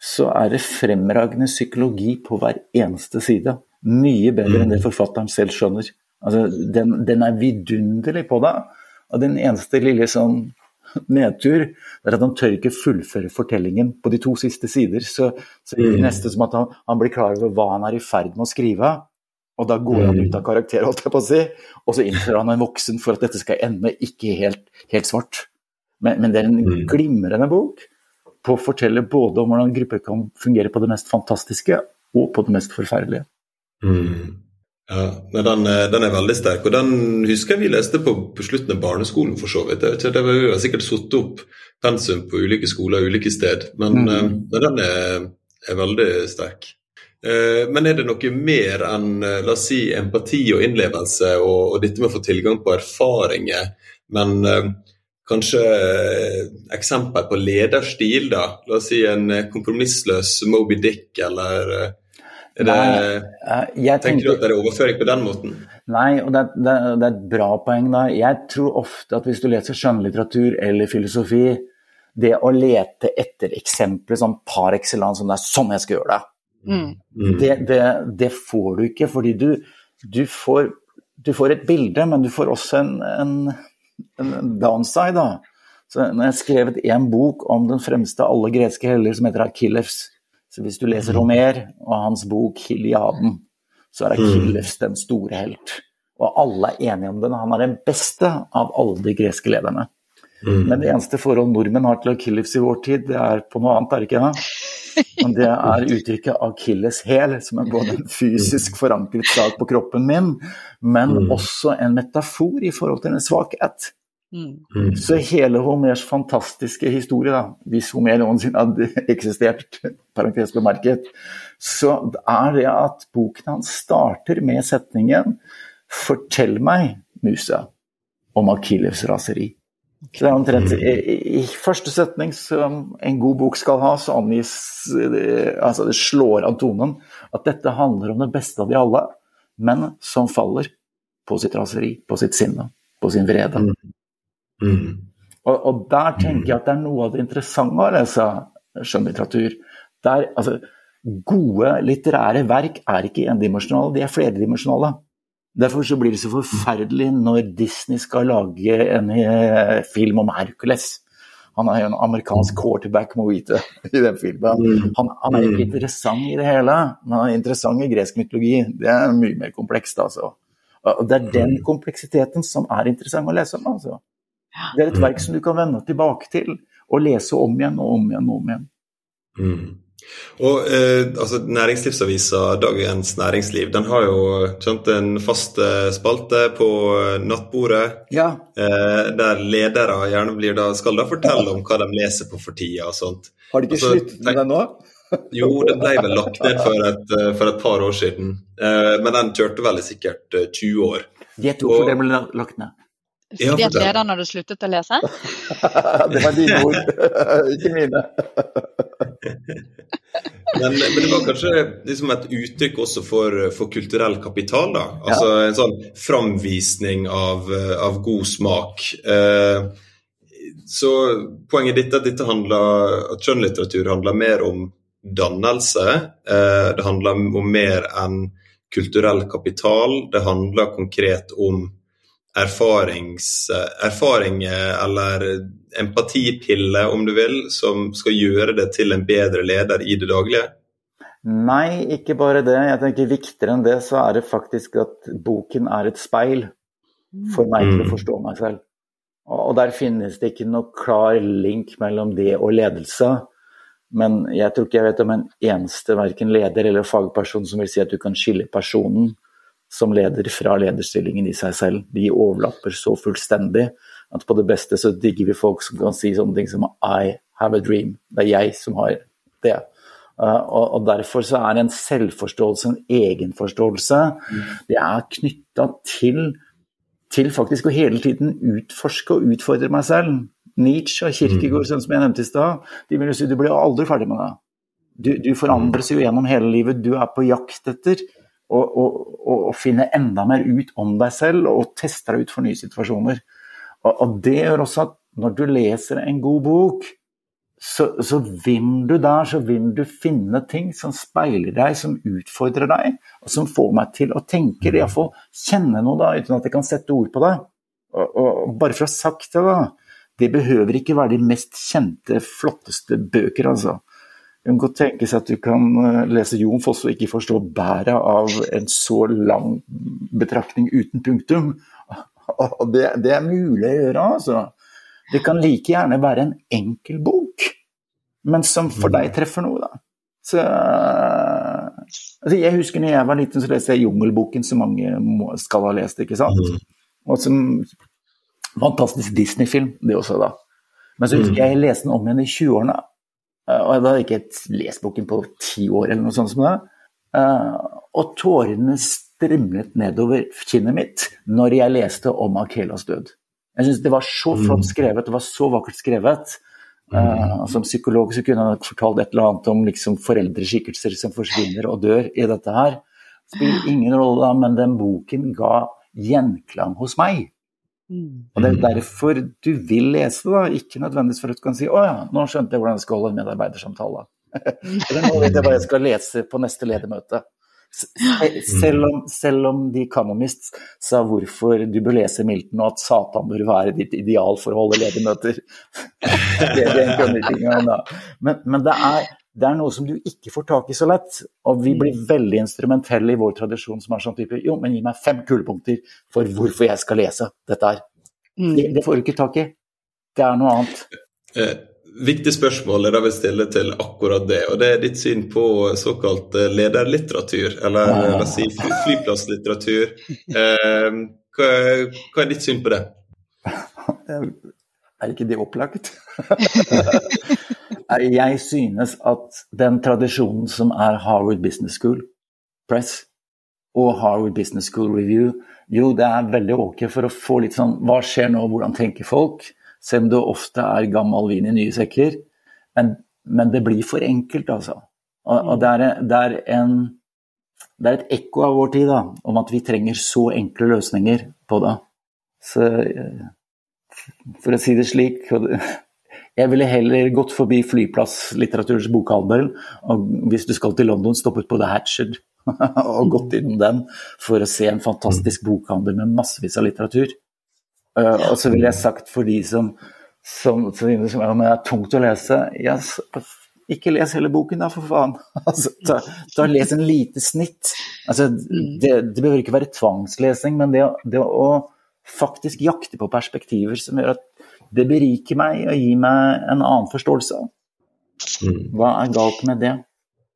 [0.00, 3.56] så er det fremragende psykologi på hver eneste side.
[3.88, 4.86] Mye bedre enn det mm.
[4.86, 5.88] forfatteren selv skjønner.
[6.24, 8.68] Altså, den, den er vidunderlig på deg.
[9.12, 10.52] Og den eneste lille sånn
[11.12, 15.04] nedtur er at han tør ikke fullføre fortellingen på de to siste sider.
[15.06, 15.30] Så,
[15.66, 16.04] så det er mm.
[16.06, 18.50] nesten som at han, han, blir klar over hva han er i ferd med å
[18.50, 18.92] skrive.
[19.54, 21.40] Og da går han ut av karakter, holdt jeg på å si,
[21.86, 25.44] og så innfører han en voksen for at dette skal ende ikke helt, helt svart.
[26.02, 27.84] Men, men, det er en glimrende bok
[28.44, 31.78] på å fortelle både om hvordan grupper kan fungere på det mest fantastiske
[32.18, 33.28] og på det mest forferdelige.
[33.86, 34.43] Mm.
[34.90, 38.44] Ja, den, eh, den, er veldig sterk, og den husker jeg vi leste på, på
[38.44, 39.36] slutten av barneskolen.
[39.40, 39.80] for så vidt.
[39.80, 41.40] Det var jo sikkert satt opp
[41.82, 44.08] pensum på ulike skoler ulike sted, men, mm.
[44.52, 45.28] men den er,
[45.68, 46.68] er, veldig sterk.
[47.24, 51.78] Uh, men er det noe mer enn la oss si, empati og innlevelse og, og,
[51.80, 53.70] dette med å få tilgang på erfaringer,
[54.12, 54.44] men
[55.24, 55.62] kanskje
[56.76, 58.28] eksempel på lederstil?
[58.28, 61.94] da, La oss si en kompromissløs Moby Dick eller er
[62.54, 65.54] det, Nei, tenker, tenker, du at det er overføring på den måten?
[65.90, 67.88] Nei, og det, det, det, er et bra poeng.
[67.92, 68.04] da.
[68.14, 71.48] Jeg tror ofte at hvis du leser skjønnlitteratur eller filosofi,
[72.14, 76.12] det å lete etter eksempler sånn par excellence, som det er sånn jeg skal gjøre
[76.12, 76.30] det,
[76.70, 76.86] mm.
[77.18, 77.34] mm.
[77.42, 77.82] det,
[78.22, 79.10] det, får du ikke.
[79.10, 79.48] Fordi du,
[80.06, 80.70] du, får,
[81.18, 83.36] du, får, et bilde, men du får også en, en,
[84.22, 85.18] en downside.
[85.18, 85.82] da.
[85.90, 89.48] Så når jeg skrevet en bok om den fremste av alle greske heller, som heter
[89.48, 90.04] Akillefs
[90.54, 93.40] så hvis du leser Homer og hans bok 'Hiliaden',
[93.90, 95.80] så er Achilles den store helt.
[96.22, 97.34] Og alle er enige om den.
[97.34, 99.88] Han er den beste av alle de greske lederne.
[100.46, 100.60] Mm.
[100.68, 103.74] Men det eneste forhold nordmenn har til Achilles i vår tid, det er på noe
[103.80, 104.46] annet, er det ikke det?
[105.24, 110.06] Men det er uttrykket 'Achilles hæl', som er både en fysisk forankret sak på kroppen
[110.06, 110.34] min,
[110.82, 111.30] men mm.
[111.34, 113.90] også en metafor i forhold til en svakhet.
[114.34, 114.96] Mm.
[114.98, 119.78] Så hele Homers fantastiske historie, da, hvis Homer noensinne hadde eksistert,
[120.16, 121.06] parentes bemerket,
[121.62, 125.38] så er det at boken hans starter med setningen
[125.94, 127.68] 'Fortell meg, musa,
[128.34, 129.52] om Akilles raseri'.
[130.12, 130.92] Så det er omtrent i,
[131.40, 134.52] i, første setning som en god bok skal ha, så angis
[134.92, 136.98] Altså det slår av tonen
[137.32, 139.06] at dette handler om det beste av de alle,
[139.56, 140.68] men som faller
[141.24, 142.68] på sitt raseri, på sitt sinne,
[143.00, 143.62] på sin vrede.
[143.64, 143.93] Mm.
[144.62, 145.10] Mm.
[145.44, 148.28] Og, og, der tenker jeg at det er noe av det interessante å lese
[148.80, 149.56] skjønnlitteratur.
[150.04, 150.58] Der, altså,
[151.28, 154.94] gode litterære verk er ikke endimensjonale, de er flerdimensjonale.
[155.54, 160.88] Derfor så blir det så forferdelig når Disney skal lage en eh, film om Hercules.
[161.54, 163.60] Han er jo en amerikansk quarterback, må vite,
[163.94, 164.64] i den filmen.
[164.64, 164.88] Mm.
[164.96, 168.56] Han, han er ikke interessant i det hele, men han er interessant i gresk mytologi.
[168.80, 170.32] Det er mye mer komplekst, altså.
[170.84, 173.70] Og det er den kompleksiteten som er interessant å lese om.
[173.76, 174.00] altså.
[174.76, 176.54] Det er et verk som du kan vende tilbake til
[176.92, 178.68] og lese om igjen og om igjen og om igjen.
[179.40, 179.64] Mm.
[180.44, 184.18] Og eh, altså, Næringslivsavisa Dagens Næringsliv den har jo
[184.60, 187.84] skjønt, en fast eh, spalte på eh, nattbordet.
[188.14, 188.30] Ja.
[188.58, 192.56] Eh, der ledere gjerne blir da, skal da fortelle om hva de leser på for
[192.58, 193.30] tida og sånt.
[193.52, 194.62] Har de ikke altså, sluttet med det nå?
[195.40, 198.38] jo, den ble vel lagt ned for et, eh, for et par år siden.
[198.60, 201.06] Eh, men den kjørte vel i sikkert 20 år.
[201.34, 202.74] Vet du hvorfor den ble lagt ned?
[203.38, 204.96] Fordi leder når du sluttet å lese?
[206.12, 206.76] det var dine ord,
[207.54, 208.00] ikke mine.
[210.60, 211.52] men, men, det var kanskje
[211.88, 214.68] liksom et uttrykk også for, for kulturell kapital.
[214.76, 215.40] da, altså ja.
[215.48, 217.38] En sånn framvisning av,
[217.88, 218.74] av god smak.
[219.04, 219.58] Eh,
[220.66, 220.90] så
[221.50, 224.66] poenget ditt er at dette handler, at skjønnlitteratur handler mer om
[225.04, 225.86] dannelse.
[226.30, 228.30] Eh, det handler om mer enn
[228.74, 230.10] kulturell kapital.
[230.12, 231.66] Det handler konkret om
[232.34, 233.50] erfarings,
[233.84, 235.24] erfaring eller
[235.80, 240.48] empatipille, om du vil, som skal gjøre det til en bedre leder i det daglige?
[241.24, 242.56] Nei, ikke bare det.
[242.68, 246.44] Jeg tenker Viktigere enn det så er det faktisk at boken er et speil
[247.32, 247.92] for meg til å mm.
[247.94, 248.58] forstå meg selv.
[249.32, 253.08] Og der finnes det ikke noe klar link mellom det og ledelse.
[253.96, 255.24] Men jeg tror ikke jeg vet om en
[255.54, 259.14] eneste verken leder eller fagperson som vil si at du kan skille personen
[259.74, 261.84] som leder fra lederstillingen i seg selv.
[261.94, 263.68] De overlapper så fullstendig
[264.14, 267.16] at på det beste så digger vi folk som kan si sånne ting som I
[267.40, 267.96] have a dream.
[268.14, 269.00] Det er jeg som har
[269.44, 269.56] det.
[270.14, 274.52] Uh, og, derfor så er en selvforståelse, en egenforståelse, mm.
[274.70, 276.20] det er knytta til,
[277.10, 280.22] til faktisk å hele tiden utforske og utfordre meg selv.
[280.54, 281.82] Nietzsche og Kirkegård, mm.
[281.82, 284.30] som jeg nevnte i stad, de vil jo si du blir aldri ferdig med det.
[284.94, 286.78] Du, du forandres jo gjennom hele livet.
[286.78, 287.98] Du er på jakt etter
[288.54, 292.46] og, og, og, finne enda mer ut om deg selv og teste deg ut for
[292.46, 293.22] nye situasjoner.
[293.84, 296.86] Og, og, det gjør også at når du leser en god bok,
[297.64, 302.68] så, så vil du der så vil du finne ting som speiler deg, som utfordrer
[302.68, 305.12] deg, og som får meg til å tenke, eller iallfall
[305.46, 307.34] kjenne noe, da, uten at jeg kan sette ord på det.
[307.94, 309.58] Og, og bare for å ha sagt det, da.
[310.20, 313.78] Det behøver ikke være de mest kjente, flotteste bøker, altså.
[314.44, 318.28] Kan godt tenkes at du kan eh, lese Jon Foss og ikke forstå bæret av
[318.52, 319.62] en så lang
[320.12, 321.54] betraktning uten punktum.
[322.40, 324.42] Og det, det er mulig å gjøre, altså.
[325.12, 327.48] Det kan like gjerne være en enkel bok,
[328.32, 329.80] men som for deg treffer noe, da.
[330.24, 330.40] Så,
[332.24, 335.66] altså jeg husker når jeg var liten, så leste jeg Jungelboken, som mange må, skal
[335.68, 336.40] ha lest, ikke sant.
[336.40, 336.62] Mm.
[337.12, 337.36] Og som
[338.54, 340.30] Fantastisk Disney-film, det også, da.
[340.98, 342.76] Men så husker jeg jeg leste den om igjen i 20-årene.
[343.50, 344.22] Eh, og jeg hadde ikke
[344.56, 346.54] lest boken på ti år eller noe sånt som det.
[347.14, 347.58] Eh,
[347.94, 353.12] og tårene strimlet nedover kinnet mitt når jeg leste om Akelas død.
[353.54, 354.70] Jeg syns det var så flott mm.
[354.72, 356.38] skrevet, det var så vakkert skrevet.
[356.92, 361.66] Uh, som psykolog så kunne han fortalt et eller annet om liksom foreldreskikkelser som forsvinner
[361.70, 362.76] og dør i dette her.
[363.24, 365.64] Det spiller ingen rolle da, men den boken ga
[365.96, 367.30] gjenklang hos meg.
[367.92, 368.30] Mm.
[368.32, 370.44] Og Det er derfor du vil lese det, da.
[370.58, 372.96] ikke nødvendigvis for at du kan si 'Å ja, nå skjønte jeg hvordan jeg skal
[372.98, 374.06] holde en medarbeidersamtale'.
[374.90, 377.22] Eller nå vet jeg hva jeg skal lese på neste ledermøte.
[377.74, 383.26] Selv om, selv om The Economist sa hvorfor du bør lese Milton, og at Satan
[383.30, 385.40] bør være ditt ideal for å holde ledermøter.
[386.54, 386.94] det, er
[388.22, 391.18] men, men det, er, det er noe som du ikke får tak i så lett.
[391.50, 394.82] Og vi blir veldig instrumentelle i vår tradisjon som er sånn type Jo, men gi
[394.84, 395.80] meg fem kulepunkter
[396.14, 397.82] for hvorfor jeg skal lese dette her.
[398.38, 398.54] Mm.
[398.54, 399.46] Det, det får du ikke tak i.
[400.14, 400.84] Det er noe annet.
[401.34, 401.54] Eh,
[402.06, 404.44] viktig spørsmål jeg da vil stille til akkurat det.
[404.52, 405.44] og Det er ditt syn på
[405.82, 408.00] såkalt eh, lederlitteratur, eller ja.
[408.14, 409.96] la oss si flyplasslitteratur.
[410.30, 411.00] Eh,
[411.34, 411.50] hva,
[411.90, 412.84] hva, er ditt syn på det?
[415.04, 415.90] Er ikke det opplagt?
[417.90, 422.00] jeg synes at den tradisjonen som er Harvard Business School
[422.68, 423.02] Press
[423.76, 425.32] og Harvard Business School Review,
[425.68, 429.06] jo, det er veldig ok for å få litt sånn Hva skjer nå, hvordan tenker
[429.08, 429.44] folk?
[429.84, 432.18] selv om det ofte er gammel vin i nye sekker.
[432.78, 434.80] Men, men det blir for enkelt, altså.
[435.24, 436.74] Og, og det, er, det, er en,
[437.76, 441.26] det, er, et ekko av vår tid da, om at vi trenger så enkle løsninger
[441.48, 441.74] på det.
[442.44, 442.68] Så
[444.44, 445.28] for å si det slik
[446.34, 449.52] Jeg ville heller gått forbi flyplasslitteraturens bokhandel,
[449.86, 452.16] og hvis du skal til London, stoppet på The Hatched
[452.98, 453.84] og gått innom den
[454.22, 457.14] for å se en fantastisk bokhandel med massevis av litteratur.
[457.94, 459.70] Uh, og så ville jeg sagt for de som,
[460.18, 462.96] som, som, som ja, er tungt å lese yes,
[463.70, 465.14] Ikke les hele boken, da, for faen.
[465.44, 466.00] altså, ta,
[466.34, 467.70] ta, Les en lite snitt.
[468.10, 468.74] Altså, mm.
[468.82, 471.70] det, det behøver ikke være tvangslesing, men det, det, å
[472.04, 474.26] faktisk jakte på perspektiver som gjør at
[474.74, 477.40] det beriker meg og gir meg en annen forståelse.
[478.44, 478.62] Mm.
[478.76, 479.74] Hva er galt med det?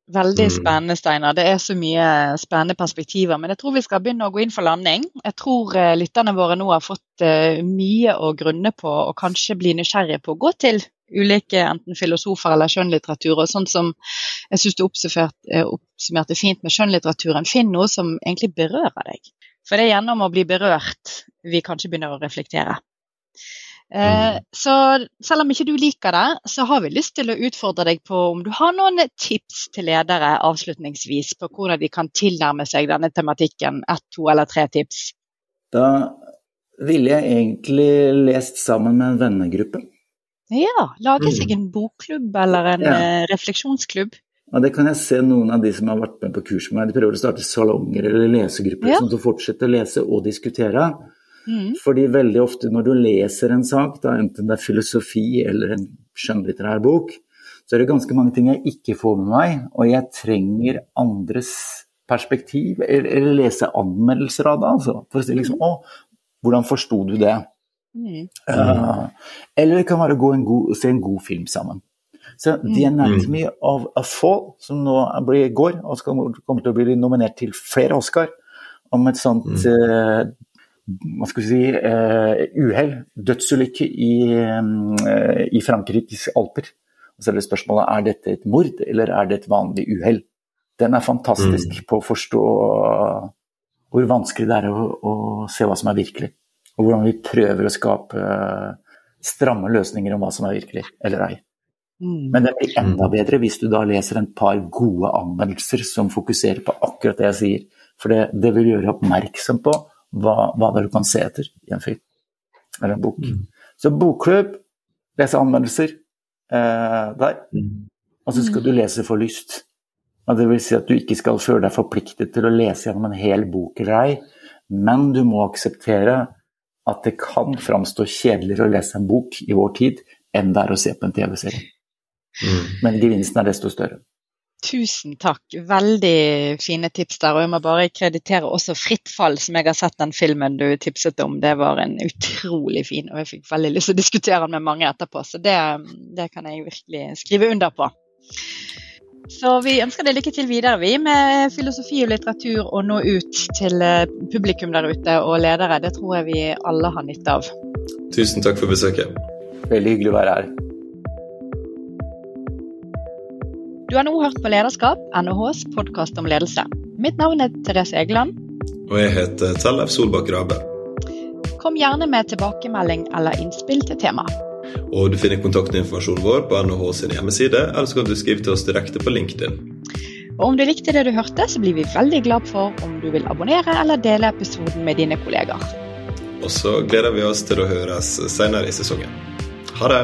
[0.09, 0.53] Veldig mm.
[0.53, 1.35] spennende, Steinar.
[1.37, 2.05] Det er så mye
[2.41, 3.37] spennende perspektiver.
[3.37, 5.05] Men jeg tror vi skal begynne å gå inn for landing.
[5.21, 9.57] Jeg tror uh, lytterne våre nå har fått uh, mye å grunne på og kanskje
[9.59, 13.35] bli nysgjerrige på å gå til ulike enten filosofer eller skjønnlitteratur.
[13.37, 13.93] Og sånn som
[14.49, 15.29] jeg syns du uh,
[15.67, 19.33] oppsummerte fint med skjønnlitteraturen, finn noe som egentlig berører deg.
[19.67, 22.79] For det er gjennom å bli berørt vi kanskje begynner å reflektere.
[23.93, 24.43] Eh, mm.
[24.53, 24.73] Så
[25.25, 28.21] selv om ikke du liker det, så har vi lyst til å utfordre deg på
[28.35, 33.09] om du har noen tips til ledere avslutningsvis på hvordan de kan tilnærme seg denne
[33.09, 33.81] tematikken.
[33.89, 35.09] Ett, to eller tre tips.
[35.73, 35.87] Da
[36.85, 37.91] ville jeg egentlig
[38.29, 39.83] lest sammen med en vennegruppe.
[40.53, 41.57] Ja, lage seg mm.
[41.57, 42.95] en bokklubb eller en ja.
[42.95, 44.15] Eh, refleksjonsklubb.
[44.49, 46.79] Ja, Det kan jeg se noen av de som har vært med på kurs med
[46.79, 46.89] meg.
[46.89, 49.01] De prøver å starte salonger eller lesegrupper ja.
[49.01, 50.87] som fortsetter å lese og diskutere.
[51.49, 51.73] Mm.
[51.81, 55.87] Fordi veldig ofte når du leser en sak, da, enten det er filosofi eller en
[56.19, 57.15] skjønnlitterær bok,
[57.65, 61.51] så er det ganske mange ting jeg ikke får med meg, og jeg trenger andres
[62.09, 64.95] perspektiv, eller, eller lese anmeldelser av det, altså.
[65.13, 65.75] For å si liksom Å,
[66.45, 67.35] hvordan forsto du det?
[67.97, 68.25] Mm.
[68.49, 69.05] Uh,
[69.57, 71.83] eller det kan være å god, se en god film sammen.
[72.39, 72.67] Så mm.
[72.73, 74.97] The Anatomy of a Fall, som nå
[75.27, 78.31] blir, går, og kommer til å bli nominert til flere Oscar,
[78.95, 79.65] om et sånt mm.
[79.69, 80.23] uh,
[80.89, 86.71] hva skal vi si, uh, uhell, dødsulykke i, uh, i Frankrikes alper.
[87.17, 90.21] Og så er det spørsmålet er dette et mord eller er det et vanlig uhell.
[90.79, 91.85] Den er fantastisk mm.
[91.89, 92.43] på å forstå
[93.89, 95.13] hvor vanskelig det er å, å,
[95.51, 96.31] se hva som er virkelig.
[96.77, 98.23] Og hvordan vi prøver å skape
[99.19, 101.37] stramme løsninger om hva som er virkelig eller ei.
[101.99, 102.29] Mm.
[102.31, 106.63] Men det blir enda bedre hvis du da leser en par gode anmeldelser som fokuserer
[106.63, 107.65] på akkurat det jeg sier.
[107.99, 109.73] For det, det vil gjøre oppmerksom på
[110.15, 111.99] hva, hva det er du kan se etter i en film
[112.79, 113.17] eller en bok.
[113.19, 113.45] Mm.
[113.77, 114.53] Så bokklubb,
[115.19, 115.95] lese anmeldelser,
[116.51, 117.41] eh, der.
[118.25, 119.63] Og så skal du lese for lyst.
[120.29, 123.09] Og det vil si at du ikke skal føle deg forpliktet til å lese gjennom
[123.09, 124.19] en hel bok eller ei,
[124.69, 126.19] men du må akseptere
[126.89, 130.03] at det kan framstå kjedeligere å lese en bok i vår tid
[130.35, 131.65] enn det er å se på en TV-serie.
[132.39, 132.67] Mm.
[132.85, 134.03] Men gevinsten er desto større.
[134.59, 135.41] Tusen takk.
[135.67, 137.37] Veldig fine tips der.
[137.37, 140.67] Og jeg må bare kreditere også Fritt fall, som jeg har sett den filmen du
[140.81, 141.39] tipset om.
[141.39, 144.67] Det var en utrolig fin, og jeg fikk veldig lyst til å diskutere den med
[144.67, 145.23] mange etterpå.
[145.23, 145.55] Så det,
[146.17, 147.87] det kan jeg virkelig skrive under på.
[149.29, 153.43] Så vi ønsker deg lykke til videre vi med filosofi og litteratur og nå ut
[153.59, 155.77] til eh, publikum der ute og ledere.
[155.83, 157.51] Det tror jeg vi alle har nytte av.
[158.15, 159.13] Tusen takk for besøket.
[159.69, 160.68] Veldig hyggelig å være her.
[163.89, 166.61] Du har nå hørt på Lederskap, NHHs podkast om ledelse.
[167.01, 168.35] Mitt navn er Therese Egeland.
[168.91, 170.59] Og jeg heter Tellef Solbakk Rabe.
[171.57, 174.29] Kom gjerne med tilbakemelding eller innspill til temaet.
[174.93, 178.53] Og du finner kontaktinformasjonen vår på NHH sin hjemmeside, eller så kan du skrive til
[178.53, 179.57] oss direkte på LinkedIn.
[180.37, 183.09] Og om du likte det du hørte, så blir vi veldig glad for om du
[183.09, 185.65] vil abonnere eller dele episoden med dine kollegaer.
[186.43, 189.09] Og så gleder vi oss til å høres senere i sesongen.
[189.81, 190.03] Ha det!